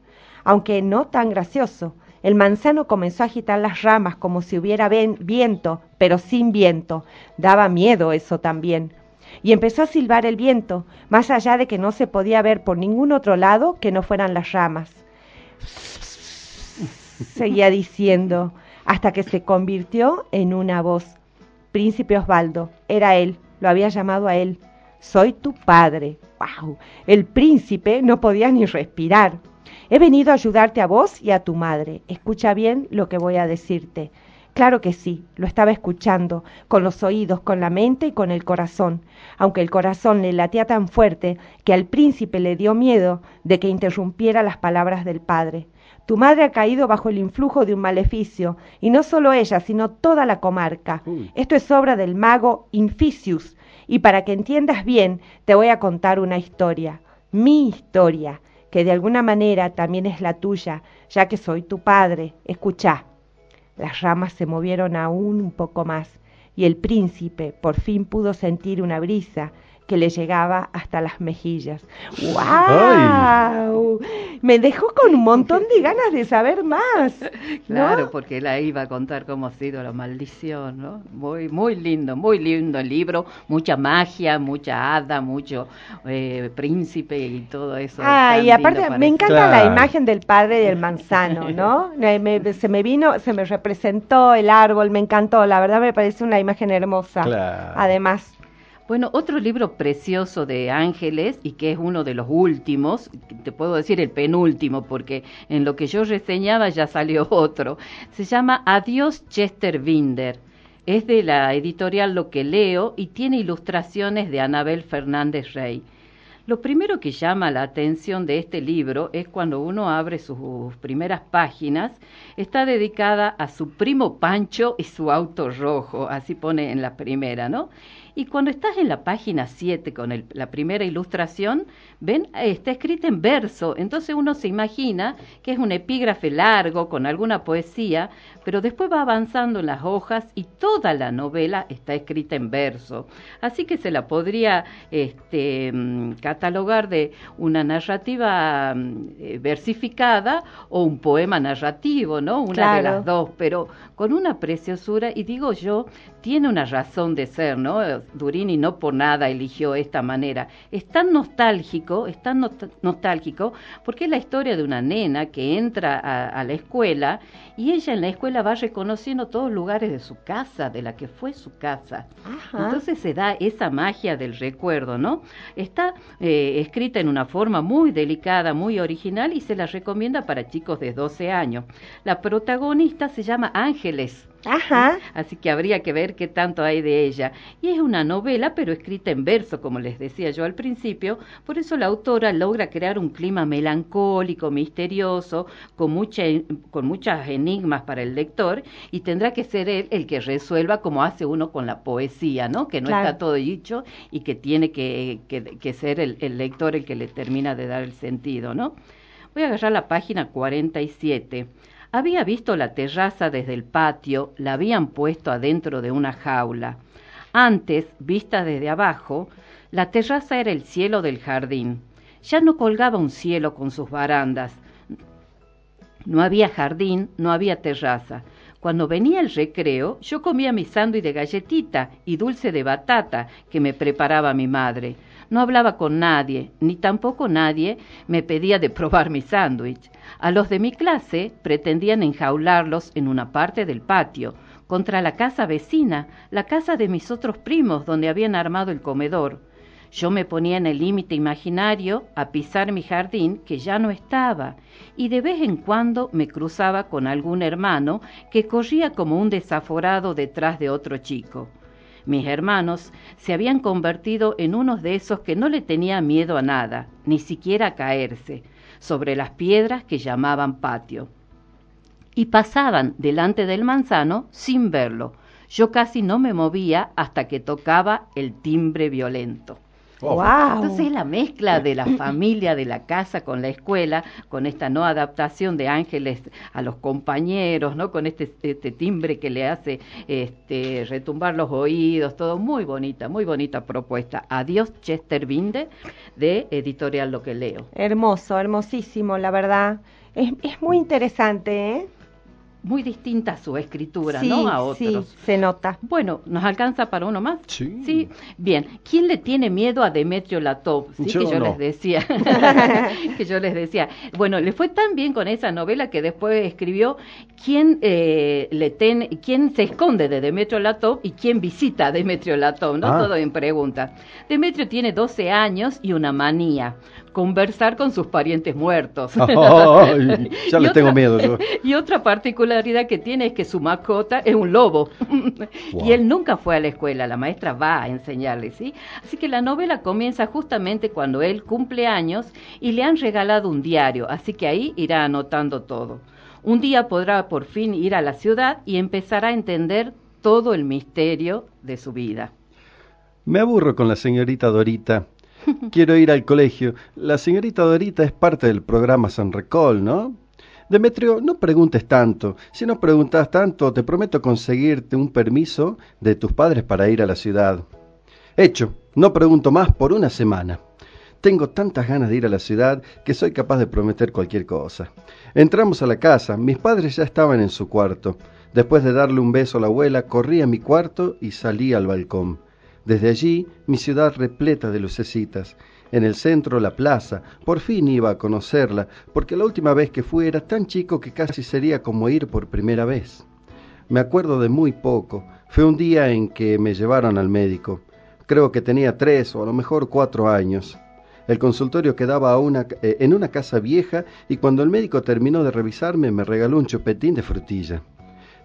Aunque 0.44 0.82
no 0.82 1.08
tan 1.08 1.30
gracioso. 1.30 1.96
El 2.24 2.36
manzano 2.36 2.88
comenzó 2.88 3.24
a 3.24 3.28
agitar 3.28 3.60
las 3.60 3.82
ramas 3.82 4.16
como 4.16 4.42
si 4.42 4.58
hubiera 4.58 4.90
viento, 4.90 5.82
pero 5.98 6.18
sin 6.18 6.52
viento. 6.52 7.06
Daba 7.38 7.70
miedo 7.70 8.12
eso 8.12 8.40
también. 8.40 8.94
Y 9.44 9.52
empezó 9.52 9.84
a 9.84 9.88
silbar 9.88 10.26
el 10.26 10.36
viento, 10.36 10.86
más 11.10 11.30
allá 11.30 11.58
de 11.58 11.68
que 11.68 11.78
no 11.78 11.92
se 11.92 12.08
podía 12.08 12.42
ver 12.42 12.64
por 12.64 12.78
ningún 12.78 13.12
otro 13.12 13.36
lado 13.36 13.78
que 13.80 13.92
no 13.92 14.02
fueran 14.02 14.34
las 14.34 14.52
ramas. 14.52 14.90
Seguía 17.36 17.70
diciendo, 17.70 18.54
hasta 18.86 19.12
que 19.12 19.24
se 19.24 19.44
convirtió 19.44 20.26
en 20.32 20.54
una 20.54 20.82
voz. 20.82 21.06
Príncipe 21.72 22.18
Osvaldo, 22.18 22.72
era 22.88 23.16
él, 23.16 23.38
lo 23.60 23.70
había 23.70 23.90
llamado 23.90 24.28
a 24.28 24.36
él. 24.36 24.60
Soy 25.00 25.34
tu 25.34 25.54
padre. 25.54 26.18
¡Wow! 26.40 26.78
El 27.06 27.26
príncipe 27.26 28.02
no 28.02 28.20
podía 28.22 28.52
ni 28.52 28.66
respirar. 28.66 29.40
He 29.90 30.00
venido 30.00 30.32
a 30.32 30.34
ayudarte 30.34 30.82
a 30.82 30.88
vos 30.88 31.22
y 31.22 31.32
a 31.32 31.46
tu 31.46 31.56
madre. 31.56 32.02
Escucha 32.10 32.54
bien 32.54 32.88
lo 32.92 33.08
que 33.08 33.18
voy 33.18 33.38
a 33.38 33.48
decirte. 33.48 34.12
Claro 34.54 34.82
que 34.82 34.92
sí, 34.92 35.24
lo 35.36 35.48
estaba 35.48 35.72
escuchando, 35.72 36.44
con 36.68 36.84
los 36.84 37.04
oídos, 37.04 37.42
con 37.42 37.60
la 37.60 37.70
mente 37.70 38.08
y 38.08 38.12
con 38.12 38.32
el 38.32 38.44
corazón, 38.44 39.02
aunque 39.38 39.62
el 39.62 39.70
corazón 39.70 40.24
le 40.24 40.34
latía 40.34 40.66
tan 40.66 40.88
fuerte 40.88 41.38
que 41.64 41.74
al 41.74 41.86
príncipe 41.86 42.40
le 42.40 42.56
dio 42.56 42.74
miedo 42.74 43.22
de 43.44 43.60
que 43.60 43.70
interrumpiera 43.70 44.42
las 44.42 44.58
palabras 44.58 45.06
del 45.06 45.22
padre. 45.22 45.68
Tu 46.08 46.18
madre 46.18 46.44
ha 46.44 46.52
caído 46.52 46.88
bajo 46.88 47.10
el 47.10 47.20
influjo 47.20 47.66
de 47.66 47.76
un 47.76 47.82
maleficio, 47.82 48.58
y 48.82 48.90
no 48.90 49.04
solo 49.04 49.32
ella, 49.32 49.60
sino 49.60 49.92
toda 49.92 50.26
la 50.26 50.40
comarca. 50.40 51.04
Esto 51.36 51.56
es 51.56 51.70
obra 51.70 51.96
del 51.96 52.16
mago 52.16 52.68
Inficius, 52.72 53.56
y 53.88 54.00
para 54.00 54.26
que 54.26 54.34
entiendas 54.34 54.84
bien, 54.84 55.22
te 55.46 55.54
voy 55.54 55.68
a 55.68 55.80
contar 55.80 56.20
una 56.20 56.40
historia, 56.40 57.00
mi 57.32 57.70
historia, 57.70 58.42
que 58.70 58.84
de 58.84 58.92
alguna 58.92 59.22
manera 59.22 59.72
también 59.72 60.06
es 60.06 60.22
la 60.22 60.36
tuya, 60.36 60.84
ya 61.10 61.28
que 61.28 61.38
soy 61.38 61.62
tu 61.62 61.80
padre. 61.80 62.34
Escuchá. 62.46 63.06
Las 63.78 64.02
ramas 64.02 64.34
se 64.34 64.46
movieron 64.46 64.96
aún 64.96 65.40
un 65.40 65.52
poco 65.52 65.86
más, 65.86 66.20
y 66.56 66.66
el 66.66 66.76
príncipe 66.76 67.54
por 67.54 67.80
fin 67.80 68.06
pudo 68.06 68.34
sentir 68.34 68.82
una 68.82 69.00
brisa 69.00 69.52
que 69.88 69.98
le 69.98 70.10
llegaba 70.10 70.70
hasta 70.74 71.02
las 71.02 71.20
mejillas. 71.22 71.82
¡Wow! 72.22 74.00
Me 74.42 74.60
dejó 74.60 74.88
con 74.94 75.16
un 75.16 75.24
montón 75.24 75.64
de 75.74 75.82
ganas 75.82 76.12
de 76.12 76.26
saber 76.26 76.64
más. 76.64 77.14
¿no? 77.68 77.76
Claro, 77.76 78.12
porque 78.12 78.38
él 78.38 78.48
ahí 78.48 78.66
iba 78.68 78.82
a 78.82 78.88
contar 78.88 79.26
cómo 79.26 79.48
ha 79.48 79.52
sido 79.52 79.82
la 79.84 79.92
maldición, 79.94 80.78
¿no? 80.82 81.02
Muy, 81.14 81.50
muy 81.50 81.76
lindo, 81.76 82.16
muy 82.16 82.38
lindo 82.40 82.80
el 82.80 82.90
libro, 82.90 83.26
mucha 83.48 83.78
magia, 83.78 84.38
mucha 84.40 84.96
hada, 84.98 85.22
mucho 85.22 85.68
eh, 86.06 86.52
príncipe 86.54 87.18
y 87.18 87.40
todo 87.50 87.78
eso. 87.78 88.02
Ah, 88.06 88.38
y 88.40 88.52
aparte 88.52 88.90
me 89.00 89.08
encanta 89.08 89.48
la 89.50 89.66
imagen 89.66 90.06
del 90.06 90.20
padre 90.20 90.60
del 90.60 90.78
manzano, 90.78 91.50
¿no? 91.52 91.92
Me- 91.98 92.20
me- 92.20 92.54
se 92.54 92.68
me 92.70 92.84
vino, 92.84 93.20
se 93.20 93.34
me 93.34 93.46
representó 93.46 94.34
el 94.34 94.50
árbol, 94.50 94.90
me 94.92 95.00
encantó, 95.00 95.46
la 95.46 95.60
verdad 95.60 95.80
me 95.82 95.94
parece 95.94 96.24
una 96.24 96.40
imagen 96.40 96.72
hermosa. 96.72 97.24
Claro. 97.24 97.74
Además, 97.76 98.37
Bueno, 98.88 99.10
otro 99.12 99.38
libro 99.38 99.74
precioso 99.74 100.46
de 100.46 100.72
Ángeles 100.72 101.42
y 101.44 101.52
que 101.54 101.74
es 101.74 101.78
uno 101.78 102.06
de 102.06 102.14
los 102.14 102.28
últimos, 102.30 103.10
te 103.44 103.52
puedo 103.52 103.76
decir 103.76 104.00
el 104.00 104.10
penúltimo 104.12 104.86
porque 104.86 105.26
en 105.50 105.66
lo 105.66 105.76
que 105.76 105.88
yo 105.88 106.06
reseñaba 106.06 106.70
ya 106.70 106.88
salió 106.88 107.28
otro, 107.30 107.78
se 108.12 108.24
llama 108.24 108.64
Adiós 108.66 109.28
Chester 109.28 109.80
Binder. 109.80 110.40
Es 110.86 111.06
de 111.06 111.22
la 111.22 111.54
editorial 111.54 112.16
Lo 112.16 112.30
que 112.30 112.46
leo 112.46 112.94
y 112.96 113.08
tiene 113.08 113.40
ilustraciones 113.40 114.32
de 114.32 114.40
Anabel 114.40 114.84
Fernández 114.84 115.52
Rey. 115.52 115.84
Lo 116.46 116.62
primero 116.62 117.02
que 117.02 117.12
llama 117.12 117.52
la 117.52 117.64
atención 117.64 118.26
de 118.26 118.38
este 118.38 118.62
libro 118.62 119.10
es 119.12 119.28
cuando 119.28 119.60
uno 119.60 119.90
abre 119.90 120.18
sus 120.18 120.74
primeras 120.78 121.20
páginas, 121.30 121.92
está 122.38 122.66
dedicada 122.66 123.28
a 123.28 123.50
su 123.50 123.72
primo 123.72 124.18
Pancho 124.18 124.76
y 124.78 124.86
su 124.86 125.12
auto 125.12 125.50
rojo, 125.50 126.08
así 126.10 126.36
pone 126.36 126.72
en 126.72 126.82
la 126.82 126.96
primera, 126.96 127.50
¿no? 127.50 127.68
Y 128.20 128.26
cuando 128.26 128.50
estás 128.50 128.76
en 128.78 128.90
la 128.90 129.04
página 129.04 129.46
7 129.46 129.94
con 129.94 130.12
el- 130.12 130.26
la 130.32 130.50
primera 130.50 130.84
ilustración, 130.84 131.68
ven, 132.00 132.30
está 132.34 132.72
escrita 132.72 133.08
en 133.08 133.22
verso, 133.22 133.76
entonces 133.78 134.16
uno 134.16 134.34
se 134.34 134.48
imagina 134.48 135.16
que 135.44 135.52
es 135.52 135.60
un 135.60 135.72
epígrafe 135.72 136.32
largo 136.32 136.90
con 136.90 137.06
alguna 137.06 137.44
poesía, 137.44 138.10
pero 138.44 138.60
después 138.60 138.92
va 138.92 139.02
avanzando 139.04 139.60
en 139.60 139.68
las 139.68 139.84
hojas 139.84 140.26
y 140.34 140.46
toda 140.46 140.96
la 140.96 141.12
novela 141.12 141.68
está 141.70 141.94
escrita 141.94 142.36
en 142.36 142.50
verso. 142.50 143.06
Así 143.40 143.66
que 143.66 143.78
se 143.78 143.92
la 143.92 144.08
podría 144.08 144.66
este, 144.90 145.72
mm, 145.72 146.14
catalogar 146.14 146.90
de 146.90 147.12
una 147.38 147.64
narrativa 147.64 148.74
mm, 148.76 149.08
eh, 149.20 149.38
versificada 149.40 150.44
o 150.70 150.82
un 150.82 150.98
poema 150.98 151.40
narrativo, 151.40 152.20
¿no? 152.20 152.42
Una 152.42 152.76
de 152.78 152.82
las 152.82 153.06
dos, 153.06 153.30
pero 153.38 153.68
con 153.94 154.12
una 154.12 154.40
preciosura 154.40 155.12
y 155.14 155.24
digo 155.24 155.54
yo, 155.54 155.86
tiene 156.28 156.50
una 156.50 156.66
razón 156.66 157.16
de 157.16 157.26
ser, 157.26 157.58
¿no? 157.58 157.80
Durini 158.14 158.58
no 158.58 158.80
por 158.80 158.94
nada 158.94 159.30
eligió 159.30 159.76
esta 159.76 160.02
manera. 160.02 160.50
Es 160.74 160.86
tan 160.86 161.14
nostálgico, 161.14 162.06
es 162.06 162.22
tan 162.22 162.46
nostálgico 162.82 163.54
porque 163.86 164.04
es 164.04 164.10
la 164.10 164.18
historia 164.18 164.58
de 164.58 164.64
una 164.64 164.82
nena 164.82 165.28
que 165.28 165.58
entra 165.58 165.98
a, 165.98 166.28
a 166.28 166.44
la 166.44 166.52
escuela 166.52 167.22
y 167.56 167.72
ella 167.72 167.94
en 167.94 168.02
la 168.02 168.10
escuela 168.10 168.42
va 168.42 168.56
reconociendo 168.56 169.28
todos 169.28 169.46
los 169.46 169.56
lugares 169.56 169.90
de 169.90 170.00
su 170.00 170.18
casa, 170.26 170.70
de 170.70 170.82
la 170.82 170.98
que 170.98 171.08
fue 171.08 171.32
su 171.32 171.58
casa. 171.58 172.08
Ajá. 172.26 172.66
Entonces 172.66 173.00
se 173.00 173.14
da 173.14 173.32
esa 173.40 173.70
magia 173.70 174.18
del 174.18 174.38
recuerdo, 174.38 174.98
¿no? 174.98 175.22
Está 175.56 175.94
eh, 176.20 176.60
escrita 176.60 177.00
en 177.00 177.08
una 177.08 177.24
forma 177.26 177.62
muy 177.62 177.92
delicada, 177.92 178.54
muy 178.54 178.82
original 178.82 179.32
y 179.32 179.40
se 179.40 179.56
la 179.56 179.66
recomienda 179.66 180.26
para 180.26 180.50
chicos 180.50 180.82
de 180.82 180.92
12 180.92 181.32
años. 181.32 181.64
La 182.04 182.20
protagonista 182.20 183.08
se 183.08 183.24
llama 183.24 183.50
Ángeles. 183.54 184.28
Ajá. 184.56 185.02
Así 185.14 185.36
que 185.36 185.50
habría 185.52 185.82
que 185.84 185.94
ver 185.94 186.16
qué 186.16 186.28
tanto 186.28 186.64
hay 186.64 186.82
de 186.82 187.06
ella. 187.06 187.32
Y 187.62 187.70
es 187.70 187.80
una 187.80 188.04
novela, 188.04 188.56
pero 188.56 188.72
escrita 188.72 189.12
en 189.12 189.24
verso, 189.26 189.62
como 189.62 189.80
les 189.80 190.00
decía 190.00 190.32
yo 190.32 190.44
al 190.46 190.56
principio. 190.56 191.20
Por 191.46 191.58
eso 191.58 191.78
la 191.78 191.88
autora 191.88 192.34
logra 192.34 192.70
crear 192.70 192.98
un 193.00 193.10
clima 193.10 193.46
melancólico, 193.46 194.52
misterioso, 194.52 195.48
con, 195.76 195.92
mucha, 195.92 196.24
con 196.72 196.86
muchos 196.86 197.28
enigmas 197.28 197.82
para 197.84 198.02
el 198.04 198.16
lector, 198.16 198.64
y 198.92 199.02
tendrá 199.02 199.34
que 199.34 199.44
ser 199.44 199.70
él 199.70 199.88
el 199.92 200.06
que 200.08 200.20
resuelva 200.20 200.82
como 200.82 201.04
hace 201.04 201.26
uno 201.26 201.52
con 201.52 201.66
la 201.66 201.84
poesía, 201.84 202.48
¿no? 202.50 202.68
Que 202.68 202.82
no 202.82 202.88
Claro. 202.88 203.10
está 203.10 203.18
todo 203.18 203.34
dicho 203.34 203.84
y 204.12 204.22
que 204.22 204.36
tiene 204.36 204.72
que, 204.72 205.20
que- 205.28 205.58
que 205.58 205.74
ser 205.74 206.00
el, 206.00 206.18
el 206.22 206.38
lector 206.38 206.76
el 206.76 206.86
que 206.86 206.96
le 206.96 207.08
termina 207.08 207.56
de 207.56 207.68
dar 207.68 207.84
el 207.84 207.92
sentido, 207.94 208.54
¿no? 208.54 208.76
Voy 209.34 209.44
a 209.44 209.48
agarrar 209.48 209.72
la 209.72 209.88
página 209.88 210.30
47. 210.30 211.48
Había 211.92 212.24
visto 212.24 212.56
la 212.58 212.74
terraza 212.74 213.30
desde 213.30 213.54
el 213.54 213.64
patio, 213.64 214.34
la 214.38 214.54
habían 214.54 214.88
puesto 214.88 215.32
adentro 215.32 215.82
de 215.82 215.92
una 215.92 216.12
jaula. 216.12 216.78
Antes, 217.32 217.86
vista 218.00 218.44
desde 218.44 218.70
abajo, 218.70 219.30
la 219.72 219.90
terraza 219.92 220.40
era 220.40 220.52
el 220.52 220.64
cielo 220.64 221.02
del 221.02 221.20
jardín. 221.20 221.82
Ya 222.24 222.42
no 222.42 222.58
colgaba 222.58 222.98
un 222.98 223.10
cielo 223.10 223.56
con 223.56 223.72
sus 223.72 223.90
barandas. 223.90 224.54
No 226.06 226.22
había 226.22 226.50
jardín, 226.50 227.10
no 227.18 227.32
había 227.32 227.62
terraza. 227.62 228.24
Cuando 228.60 228.88
venía 228.88 229.22
el 229.22 229.30
recreo, 229.30 230.00
yo 230.02 230.22
comía 230.22 230.52
mi 230.52 230.66
sándwich 230.66 231.04
de 231.04 231.14
galletita 231.14 231.92
y 232.06 232.18
dulce 232.18 232.52
de 232.52 232.64
batata 232.64 233.28
que 233.50 233.62
me 233.62 233.74
preparaba 233.74 234.34
mi 234.34 234.48
madre. 234.48 234.96
No 235.30 235.42
hablaba 235.42 235.76
con 235.78 236.00
nadie, 236.00 236.52
ni 236.60 236.76
tampoco 236.76 237.28
nadie 237.28 237.78
me 238.08 238.24
pedía 238.24 238.60
de 238.60 238.70
probar 238.70 239.10
mi 239.10 239.22
sándwich. 239.22 239.92
A 240.20 240.32
los 240.32 240.48
de 240.48 240.60
mi 240.60 240.72
clase 240.72 241.34
pretendían 241.42 242.02
enjaularlos 242.02 242.92
en 242.96 243.08
una 243.08 243.32
parte 243.32 243.66
del 243.66 243.82
patio, 243.82 244.36
contra 244.68 245.02
la 245.02 245.14
casa 245.14 245.46
vecina, 245.46 246.08
la 246.32 246.44
casa 246.44 246.78
de 246.78 246.88
mis 246.88 247.12
otros 247.12 247.38
primos, 247.38 247.86
donde 247.86 248.10
habían 248.10 248.36
armado 248.36 248.72
el 248.72 248.82
comedor. 248.82 249.42
Yo 249.92 250.12
me 250.12 250.26
ponía 250.26 250.58
en 250.58 250.66
el 250.66 250.80
límite 250.80 251.16
imaginario 251.16 252.04
a 252.16 252.32
pisar 252.32 252.72
mi 252.72 252.84
jardín 252.84 253.42
que 253.46 253.60
ya 253.60 253.80
no 253.80 253.90
estaba, 253.90 254.58
y 254.98 255.08
de 255.10 255.22
vez 255.22 255.42
en 255.42 255.58
cuando 255.58 256.10
me 256.12 256.28
cruzaba 256.28 256.90
con 256.90 257.08
algún 257.08 257.42
hermano 257.42 258.02
que 258.30 258.48
corría 258.48 258.92
como 258.92 259.20
un 259.20 259.30
desaforado 259.30 260.14
detrás 260.14 260.60
de 260.60 260.70
otro 260.70 260.98
chico. 260.98 261.48
Mis 262.08 262.26
hermanos 262.26 262.94
se 263.18 263.34
habían 263.34 263.60
convertido 263.60 264.36
en 264.38 264.56
unos 264.56 264.82
de 264.82 264.96
esos 264.96 265.20
que 265.20 265.36
no 265.36 265.50
le 265.50 265.60
tenía 265.60 266.00
miedo 266.00 266.38
a 266.38 266.42
nada, 266.42 266.88
ni 267.06 267.20
siquiera 267.20 267.68
a 267.68 267.76
caerse, 267.76 268.44
sobre 268.80 269.18
las 269.18 269.32
piedras 269.32 269.84
que 269.84 269.98
llamaban 269.98 270.62
patio. 270.62 271.10
Y 272.16 272.28
pasaban 272.28 272.96
delante 272.98 273.46
del 273.46 273.66
manzano 273.66 274.28
sin 274.32 274.72
verlo. 274.72 275.16
Yo 275.50 275.70
casi 275.72 276.02
no 276.02 276.18
me 276.18 276.34
movía 276.34 276.92
hasta 276.96 277.28
que 277.28 277.42
tocaba 277.42 278.08
el 278.16 278.34
timbre 278.42 278.90
violento. 278.90 279.60
Oh. 280.02 280.16
Wow. 280.16 280.62
Entonces 280.62 280.92
la 280.92 281.04
mezcla 281.04 281.60
de 281.60 281.76
la 281.76 281.86
familia, 281.98 282.56
de 282.56 282.66
la 282.66 282.86
casa 282.86 283.22
con 283.22 283.42
la 283.42 283.50
escuela, 283.50 284.04
con 284.30 284.46
esta 284.46 284.70
no 284.70 284.86
adaptación 284.86 285.58
de 285.58 285.68
ángeles 285.68 286.22
a 286.54 286.62
los 286.62 286.76
compañeros, 286.76 287.76
¿no? 287.76 287.92
Con 287.92 288.06
este, 288.06 288.32
este 288.44 288.72
timbre 288.72 289.20
que 289.20 289.30
le 289.30 289.48
hace 289.48 289.80
este, 290.08 290.86
retumbar 290.88 291.36
los 291.36 291.52
oídos, 291.52 292.16
todo 292.16 292.38
muy 292.38 292.66
bonita, 292.66 293.10
muy 293.10 293.26
bonita 293.26 293.66
propuesta. 293.66 294.26
Adiós 294.30 294.72
Chester 294.82 295.26
Binde 295.26 295.68
de 296.16 296.48
Editorial 296.52 297.12
Lo 297.12 297.24
que 297.24 297.34
leo. 297.34 297.66
Hermoso, 297.74 298.40
hermosísimo, 298.40 299.18
la 299.18 299.32
verdad. 299.32 299.80
Es, 300.16 300.32
es 300.44 300.62
muy 300.62 300.78
interesante, 300.78 301.72
¿eh? 301.72 301.88
Muy 302.68 302.84
distinta 302.84 303.32
a 303.34 303.38
su 303.38 303.56
escritura, 303.56 304.20
sí, 304.20 304.28
¿no? 304.28 304.50
A 304.50 304.62
otros. 304.62 304.78
sí, 305.08 305.16
se 305.26 305.38
nota. 305.38 305.78
Bueno, 305.82 306.20
¿nos 306.26 306.44
alcanza 306.44 306.90
para 306.90 307.06
uno 307.06 307.22
más? 307.22 307.40
Sí. 307.48 308.10
Bien. 308.38 308.80
¿Quién 308.88 309.08
le 309.08 309.18
tiene 309.18 309.50
miedo 309.50 309.84
a 309.84 309.90
Demetrio 309.90 310.42
Latov? 310.42 310.88
Sí, 310.98 311.06
Yo 311.06 311.22
que 311.22 311.26
yo 311.28 311.40
no. 311.40 311.46
les 311.46 311.58
decía. 311.58 312.06
que 313.18 313.26
yo 313.26 313.40
les 313.40 313.54
decía. 313.54 313.88
Bueno, 314.18 314.40
le 314.42 314.52
fue 314.52 314.68
tan 314.68 314.96
bien 314.96 315.14
con 315.14 315.28
esa 315.30 315.52
novela 315.52 315.90
que 315.90 316.02
después 316.02 316.46
escribió 316.46 316.98
quién 317.44 317.80
eh, 317.82 318.50
le 318.52 318.70
ten, 318.70 319.08
quién 319.24 319.56
se 319.56 319.64
esconde 319.64 320.10
de 320.10 320.20
Demetrio 320.20 320.60
Latov 320.60 321.00
y 321.04 321.12
quién 321.12 321.40
visita 321.40 321.88
a 321.88 321.92
Demetrio 321.94 322.36
Latov, 322.36 322.78
¿no? 322.78 322.88
Ah. 322.88 323.00
Todo 323.00 323.16
en 323.16 323.32
pregunta. 323.32 323.96
Demetrio 324.28 324.68
tiene 324.68 324.92
12 324.92 325.32
años 325.32 325.80
y 325.82 325.94
una 325.94 326.12
manía, 326.12 326.76
conversar 327.12 327.76
con 327.78 327.92
sus 327.92 328.08
parientes 328.08 328.56
muertos. 328.56 329.14
Ya 329.16 329.96
Y 330.60 330.62
le 330.62 330.70
tengo 330.70 330.94
miedo 330.94 331.20
yo. 331.20 331.38
Y 331.64 331.74
otra 331.74 332.04
particularidad 332.04 332.38
particularidad 332.38 332.88
que 332.88 332.98
tiene 332.98 333.28
es 333.28 333.34
que 333.34 333.46
su 333.46 333.60
mascota 333.60 334.20
es 334.20 334.36
un 334.36 334.52
lobo. 334.52 334.90
y 335.86 335.92
él 335.92 336.08
nunca 336.08 336.38
fue 336.38 336.56
a 336.56 336.60
la 336.60 336.68
escuela, 336.68 337.08
la 337.08 337.18
maestra 337.18 337.54
va 337.54 337.82
a 337.82 337.88
enseñarle, 337.88 338.52
¿sí? 338.52 338.74
Así 339.04 339.18
que 339.18 339.28
la 339.28 339.42
novela 339.42 339.82
comienza 339.82 340.28
justamente 340.28 340.92
cuando 340.92 341.22
él 341.22 341.44
cumple 341.44 341.88
años 341.88 342.28
y 342.60 342.74
le 342.74 342.84
han 342.84 342.98
regalado 342.98 343.50
un 343.50 343.62
diario, 343.62 344.10
así 344.10 344.34
que 344.34 344.48
ahí 344.48 344.74
irá 344.76 345.04
anotando 345.04 345.64
todo. 345.64 346.00
Un 346.44 346.62
día 346.62 346.88
podrá 346.88 347.28
por 347.28 347.46
fin 347.46 347.74
ir 347.74 347.96
a 347.96 348.02
la 348.02 348.14
ciudad 348.14 348.60
y 348.66 348.78
empezará 348.78 349.30
a 349.30 349.34
entender 349.34 349.94
todo 350.22 350.54
el 350.54 350.64
misterio 350.64 351.46
de 351.64 351.78
su 351.78 351.94
vida. 351.94 352.32
Me 353.26 353.40
aburro 353.40 353.76
con 353.76 353.88
la 353.88 353.96
señorita 353.96 354.48
Dorita. 354.48 355.06
Quiero 355.72 355.96
ir 355.96 356.12
al 356.12 356.26
colegio. 356.26 356.76
La 356.96 357.18
señorita 357.18 357.64
Dorita 357.64 358.04
es 358.04 358.12
parte 358.12 358.48
del 358.48 358.62
programa 358.62 359.10
San 359.10 359.32
Recol, 359.32 359.84
¿no? 359.84 360.16
Demetrio, 360.70 361.22
no 361.22 361.40
preguntes 361.40 361.88
tanto. 361.88 362.36
Si 362.52 362.66
no 362.66 362.80
preguntas 362.80 363.32
tanto, 363.32 363.72
te 363.72 363.84
prometo 363.84 364.22
conseguirte 364.22 364.96
un 364.96 365.12
permiso 365.12 365.78
de 366.02 366.16
tus 366.16 366.34
padres 366.34 366.64
para 366.64 366.90
ir 366.90 367.02
a 367.02 367.06
la 367.06 367.16
ciudad. 367.16 367.64
Hecho, 368.36 368.74
no 368.96 369.14
pregunto 369.14 369.52
más 369.52 369.74
por 369.74 369.94
una 369.94 370.10
semana. 370.10 370.60
Tengo 371.22 371.50
tantas 371.50 371.88
ganas 371.88 372.10
de 372.10 372.18
ir 372.18 372.26
a 372.26 372.30
la 372.30 372.40
ciudad 372.40 372.84
que 373.06 373.14
soy 373.14 373.32
capaz 373.32 373.58
de 373.58 373.68
prometer 373.68 374.12
cualquier 374.12 374.46
cosa. 374.46 374.92
Entramos 375.34 375.82
a 375.82 375.88
la 375.88 376.00
casa, 376.00 376.38
mis 376.38 376.58
padres 376.58 376.98
ya 376.98 377.04
estaban 377.04 377.40
en 377.40 377.50
su 377.50 377.70
cuarto. 377.70 378.18
Después 378.54 378.84
de 378.84 378.94
darle 378.94 379.20
un 379.20 379.32
beso 379.32 379.58
a 379.58 379.62
la 379.62 379.68
abuela, 379.68 380.04
corrí 380.04 380.42
a 380.42 380.48
mi 380.48 380.60
cuarto 380.60 381.16
y 381.22 381.32
salí 381.32 381.74
al 381.74 381.88
balcón. 381.88 382.40
Desde 382.88 383.10
allí, 383.10 383.46
mi 383.66 383.76
ciudad 383.76 384.16
repleta 384.16 384.72
de 384.72 384.80
lucecitas 384.80 385.58
en 385.92 386.06
el 386.06 386.16
centro 386.16 386.62
la 386.62 386.74
plaza. 386.78 387.22
Por 387.44 387.60
fin 387.60 387.86
iba 387.90 388.10
a 388.12 388.18
conocerla, 388.18 388.88
porque 389.12 389.36
la 389.36 389.44
última 389.44 389.74
vez 389.74 389.92
que 389.92 390.04
fui 390.04 390.26
era 390.26 390.40
tan 390.40 390.68
chico 390.68 391.02
que 391.02 391.12
casi 391.12 391.44
sería 391.44 391.84
como 391.84 392.08
ir 392.08 392.28
por 392.28 392.48
primera 392.48 392.86
vez. 392.86 393.28
Me 393.90 394.00
acuerdo 394.00 394.40
de 394.40 394.48
muy 394.48 394.72
poco. 394.72 395.26
Fue 395.50 395.66
un 395.66 395.76
día 395.76 396.08
en 396.12 396.30
que 396.30 396.58
me 396.60 396.74
llevaron 396.74 397.18
al 397.18 397.28
médico. 397.28 397.82
Creo 398.26 398.54
que 398.54 398.62
tenía 398.62 398.98
tres 398.98 399.36
o 399.36 399.44
a 399.44 399.46
lo 399.46 399.52
mejor 399.52 399.90
cuatro 399.90 400.30
años. 400.30 400.78
El 401.28 401.40
consultorio 401.40 401.94
quedaba 401.94 402.40
eh, 402.82 402.96
en 403.02 403.14
una 403.14 403.28
casa 403.28 403.60
vieja 403.60 404.06
y 404.30 404.38
cuando 404.38 404.64
el 404.64 404.70
médico 404.70 405.02
terminó 405.02 405.44
de 405.44 405.52
revisarme 405.52 406.10
me 406.10 406.24
regaló 406.24 406.58
un 406.58 406.68
chupetín 406.68 407.16
de 407.16 407.22
frutilla. 407.22 407.82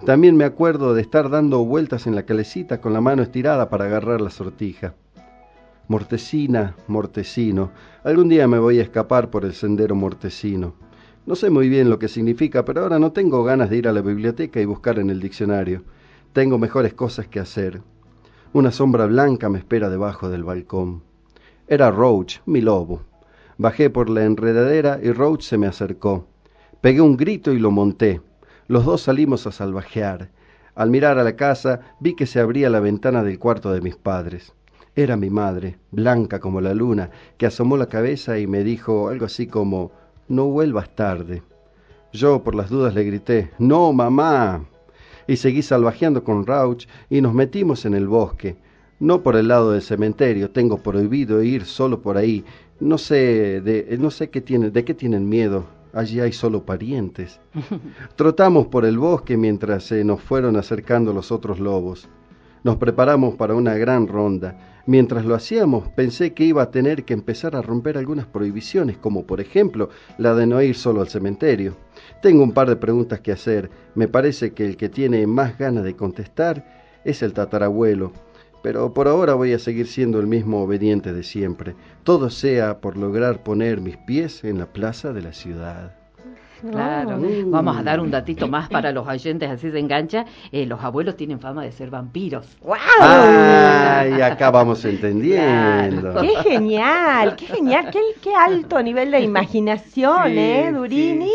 También 0.04 0.36
me 0.36 0.44
acuerdo 0.44 0.94
de 0.94 1.00
estar 1.00 1.30
dando 1.30 1.64
vueltas 1.64 2.08
en 2.08 2.16
la 2.16 2.24
calecita 2.24 2.80
con 2.80 2.92
la 2.92 3.00
mano 3.00 3.22
estirada 3.22 3.68
para 3.68 3.84
agarrar 3.84 4.20
la 4.20 4.30
sortija. 4.30 4.94
Mortecina, 5.86 6.74
Mortecino. 6.88 7.70
Algún 8.02 8.28
día 8.28 8.48
me 8.48 8.58
voy 8.58 8.80
a 8.80 8.82
escapar 8.82 9.30
por 9.30 9.44
el 9.44 9.52
sendero 9.52 9.94
mortecino. 9.94 10.74
No 11.24 11.36
sé 11.36 11.50
muy 11.50 11.68
bien 11.68 11.88
lo 11.88 12.00
que 12.00 12.08
significa, 12.08 12.64
pero 12.64 12.82
ahora 12.82 12.98
no 12.98 13.12
tengo 13.12 13.44
ganas 13.44 13.70
de 13.70 13.76
ir 13.76 13.86
a 13.86 13.92
la 13.92 14.00
biblioteca 14.00 14.60
y 14.60 14.64
buscar 14.64 14.98
en 14.98 15.08
el 15.08 15.20
diccionario. 15.20 15.84
Tengo 16.32 16.58
mejores 16.58 16.94
cosas 16.94 17.28
que 17.28 17.38
hacer. 17.38 17.80
Una 18.52 18.72
sombra 18.72 19.06
blanca 19.06 19.48
me 19.48 19.58
espera 19.58 19.88
debajo 19.88 20.28
del 20.28 20.42
balcón. 20.42 21.04
Era 21.68 21.92
Roach, 21.92 22.40
mi 22.44 22.60
lobo. 22.60 23.02
Bajé 23.56 23.88
por 23.88 24.10
la 24.10 24.24
enredadera 24.24 24.98
y 25.00 25.12
Roach 25.12 25.42
se 25.42 25.58
me 25.58 25.68
acercó. 25.68 26.26
Pegué 26.80 27.00
un 27.00 27.16
grito 27.16 27.52
y 27.52 27.60
lo 27.60 27.70
monté. 27.70 28.20
Los 28.72 28.86
dos 28.86 29.02
salimos 29.02 29.46
a 29.46 29.52
salvajear. 29.52 30.30
Al 30.74 30.88
mirar 30.88 31.18
a 31.18 31.24
la 31.24 31.36
casa 31.36 31.80
vi 32.00 32.14
que 32.14 32.24
se 32.24 32.40
abría 32.40 32.70
la 32.70 32.80
ventana 32.80 33.22
del 33.22 33.38
cuarto 33.38 33.70
de 33.70 33.82
mis 33.82 33.96
padres. 33.96 34.54
Era 34.96 35.14
mi 35.18 35.28
madre, 35.28 35.76
blanca 35.90 36.40
como 36.40 36.58
la 36.62 36.72
luna, 36.72 37.10
que 37.36 37.44
asomó 37.44 37.76
la 37.76 37.90
cabeza 37.90 38.38
y 38.38 38.46
me 38.46 38.64
dijo 38.64 39.08
algo 39.08 39.26
así 39.26 39.46
como 39.46 39.92
No 40.26 40.46
vuelvas 40.46 40.88
tarde. 40.96 41.42
Yo 42.14 42.42
por 42.42 42.54
las 42.54 42.70
dudas 42.70 42.94
le 42.94 43.04
grité 43.04 43.50
No, 43.58 43.92
mamá. 43.92 44.64
Y 45.26 45.36
seguí 45.36 45.60
salvajeando 45.60 46.24
con 46.24 46.46
Rauch 46.46 46.86
y 47.10 47.20
nos 47.20 47.34
metimos 47.34 47.84
en 47.84 47.92
el 47.92 48.08
bosque. 48.08 48.56
No 49.00 49.22
por 49.22 49.36
el 49.36 49.48
lado 49.48 49.72
del 49.72 49.82
cementerio, 49.82 50.50
tengo 50.50 50.78
prohibido 50.78 51.42
ir 51.42 51.66
solo 51.66 52.00
por 52.00 52.16
ahí. 52.16 52.42
No 52.80 52.96
sé 52.96 53.60
de, 53.60 53.98
no 54.00 54.10
sé 54.10 54.30
qué 54.30 54.40
tienen, 54.40 54.72
de 54.72 54.82
qué 54.82 54.94
tienen 54.94 55.28
miedo. 55.28 55.66
Allí 55.92 56.20
hay 56.20 56.32
solo 56.32 56.64
parientes. 56.64 57.40
Trotamos 58.16 58.68
por 58.68 58.84
el 58.84 58.98
bosque 58.98 59.36
mientras 59.36 59.84
se 59.84 60.04
nos 60.04 60.22
fueron 60.22 60.56
acercando 60.56 61.12
los 61.12 61.30
otros 61.30 61.60
lobos. 61.60 62.08
Nos 62.64 62.76
preparamos 62.76 63.34
para 63.34 63.54
una 63.54 63.74
gran 63.74 64.06
ronda. 64.06 64.82
Mientras 64.86 65.24
lo 65.24 65.34
hacíamos, 65.34 65.88
pensé 65.90 66.32
que 66.32 66.44
iba 66.44 66.62
a 66.62 66.70
tener 66.70 67.04
que 67.04 67.12
empezar 67.12 67.54
a 67.54 67.62
romper 67.62 67.98
algunas 67.98 68.26
prohibiciones, 68.26 68.96
como 68.96 69.26
por 69.26 69.40
ejemplo 69.40 69.90
la 70.18 70.34
de 70.34 70.46
no 70.46 70.60
ir 70.62 70.74
solo 70.74 71.00
al 71.00 71.08
cementerio. 71.08 71.76
Tengo 72.20 72.42
un 72.42 72.52
par 72.52 72.68
de 72.68 72.76
preguntas 72.76 73.20
que 73.20 73.32
hacer. 73.32 73.70
Me 73.94 74.08
parece 74.08 74.54
que 74.54 74.64
el 74.64 74.76
que 74.76 74.88
tiene 74.88 75.26
más 75.26 75.58
ganas 75.58 75.84
de 75.84 75.94
contestar 75.94 76.64
es 77.04 77.22
el 77.22 77.32
tatarabuelo. 77.32 78.12
Pero 78.62 78.94
por 78.94 79.08
ahora 79.08 79.34
voy 79.34 79.52
a 79.52 79.58
seguir 79.58 79.86
siendo 79.86 80.20
el 80.20 80.26
mismo 80.26 80.62
obediente 80.62 81.12
de 81.12 81.22
siempre. 81.22 81.74
Todo 82.04 82.30
sea 82.30 82.80
por 82.80 82.96
lograr 82.96 83.42
poner 83.42 83.80
mis 83.80 83.96
pies 83.96 84.44
en 84.44 84.58
la 84.58 84.72
plaza 84.72 85.12
de 85.12 85.22
la 85.22 85.32
ciudad. 85.32 86.01
Claro, 86.70 87.18
vamos 87.46 87.76
a 87.76 87.82
dar 87.82 88.00
un 88.00 88.10
datito 88.10 88.46
más 88.46 88.68
para 88.68 88.92
los 88.92 89.06
oyentes, 89.06 89.50
así 89.50 89.70
se 89.70 89.78
engancha. 89.78 90.24
Eh, 90.52 90.64
los 90.64 90.80
abuelos 90.82 91.16
tienen 91.16 91.40
fama 91.40 91.64
de 91.64 91.72
ser 91.72 91.90
vampiros. 91.90 92.46
¡Wow! 92.62 92.76
¡Ay! 93.00 94.20
Acá 94.20 94.50
vamos 94.50 94.84
entendiendo. 94.84 96.20
¡Qué 96.20 96.36
genial! 96.50 97.34
¡Qué 97.36 97.46
genial! 97.46 97.90
¡Qué, 98.20 98.34
alto 98.34 98.82
nivel 98.82 99.10
de 99.10 99.20
imaginación, 99.20 100.38
eh, 100.38 100.72
Durini! 100.72 101.32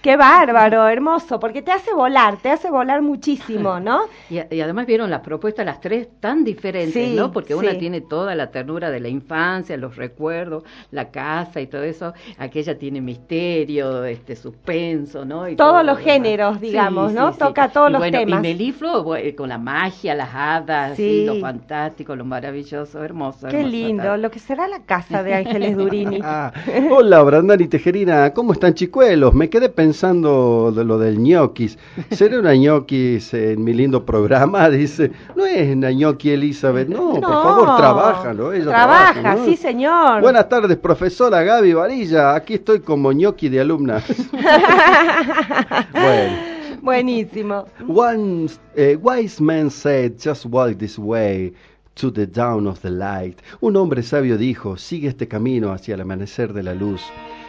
¡Qué 0.00 0.16
bárbaro! 0.16 0.88
Hermoso, 0.88 1.40
porque 1.40 1.62
te 1.62 1.72
hace 1.72 1.92
volar, 1.92 2.36
te 2.36 2.50
hace 2.50 2.70
volar 2.70 3.02
muchísimo, 3.02 3.80
¿no? 3.80 4.02
Y, 4.30 4.38
además 4.38 4.86
vieron 4.86 5.10
las 5.10 5.20
propuestas, 5.20 5.66
las 5.66 5.80
tres 5.80 6.08
tan 6.20 6.44
diferentes, 6.44 7.10
¿no? 7.10 7.32
Porque 7.32 7.54
una 7.54 7.76
tiene 7.78 8.00
toda 8.00 8.34
la 8.34 8.50
ternura 8.50 8.90
de 8.90 9.00
la 9.00 9.08
infancia, 9.08 9.76
los 9.76 9.96
recuerdos, 9.96 10.62
la 10.92 11.10
casa 11.10 11.60
y 11.60 11.66
todo 11.66 11.82
eso. 11.82 12.14
Aquella 12.38 12.78
tiene 12.78 13.00
misterio, 13.00 14.04
este, 14.04 14.36
sus 14.68 15.24
¿no? 15.26 15.44
todos 15.56 15.84
los 15.84 15.98
géneros, 15.98 16.60
digamos, 16.60 17.12
¿no? 17.12 17.32
Toca 17.32 17.68
todos 17.70 17.90
los 17.90 18.02
temas. 18.10 18.40
Y 18.40 18.42
Melifluo, 18.42 19.16
eh, 19.16 19.34
con 19.34 19.48
la 19.48 19.58
magia, 19.58 20.14
las 20.14 20.28
hadas, 20.34 20.98
lo 20.98 21.40
fantástico, 21.40 22.14
lo 22.14 22.24
maravilloso, 22.24 23.02
hermoso. 23.02 23.48
Qué 23.48 23.64
lindo, 23.64 24.16
lo 24.16 24.30
que 24.30 24.38
será 24.38 24.68
la 24.68 24.80
casa 24.80 25.22
de 25.22 25.34
Ángeles 25.34 25.76
Durini. 25.76 26.18
Ah, 26.30 26.52
hola, 26.90 27.22
Brandani 27.22 27.68
Tejerina, 27.68 28.34
¿cómo 28.34 28.52
están 28.52 28.74
chicuelos? 28.74 29.32
Me 29.32 29.48
quedé 29.48 29.70
pensando 29.70 30.72
de 30.72 30.84
lo 30.84 30.98
del 30.98 31.18
ñoquis. 31.18 31.78
¿Seré 32.10 32.38
una 32.38 32.54
ñoquis 32.54 33.32
en 33.32 33.64
mi 33.64 33.72
lindo 33.72 34.04
programa? 34.04 34.68
Dice, 34.70 35.10
no 35.34 35.46
es 35.46 35.74
una 35.74 35.90
ñoqui 35.90 36.30
Elizabeth, 36.30 36.88
no, 36.88 37.12
por 37.12 37.22
favor, 37.22 37.76
trabaja, 37.78 38.34
trabaja, 38.34 39.36
sí 39.44 39.56
señor. 39.56 40.20
Buenas 40.20 40.48
tardes, 40.48 40.76
profesora 40.76 41.42
Gaby 41.42 41.72
Varilla, 41.72 42.34
aquí 42.34 42.54
estoy 42.54 42.80
como 42.80 43.12
ñoqui 43.12 43.48
de 43.48 43.60
alumna. 43.60 44.02
bueno. 45.92 46.58
Buenísimo. 46.82 47.66
One 47.86 48.48
uh, 48.76 48.98
wise 49.00 49.40
man 49.40 49.70
said, 49.70 50.18
just 50.18 50.46
walk 50.46 50.78
this 50.78 50.98
way 50.98 51.52
to 51.96 52.10
the 52.10 52.26
dawn 52.26 52.66
of 52.66 52.80
the 52.80 52.90
light. 52.90 53.40
Un 53.60 53.76
hombre 53.76 54.02
sabio 54.02 54.38
dijo, 54.38 54.76
sigue 54.76 55.08
este 55.08 55.26
camino 55.26 55.72
hacia 55.72 55.94
el 55.94 56.00
amanecer 56.00 56.52
de 56.52 56.62
la 56.62 56.74
luz. 56.74 57.02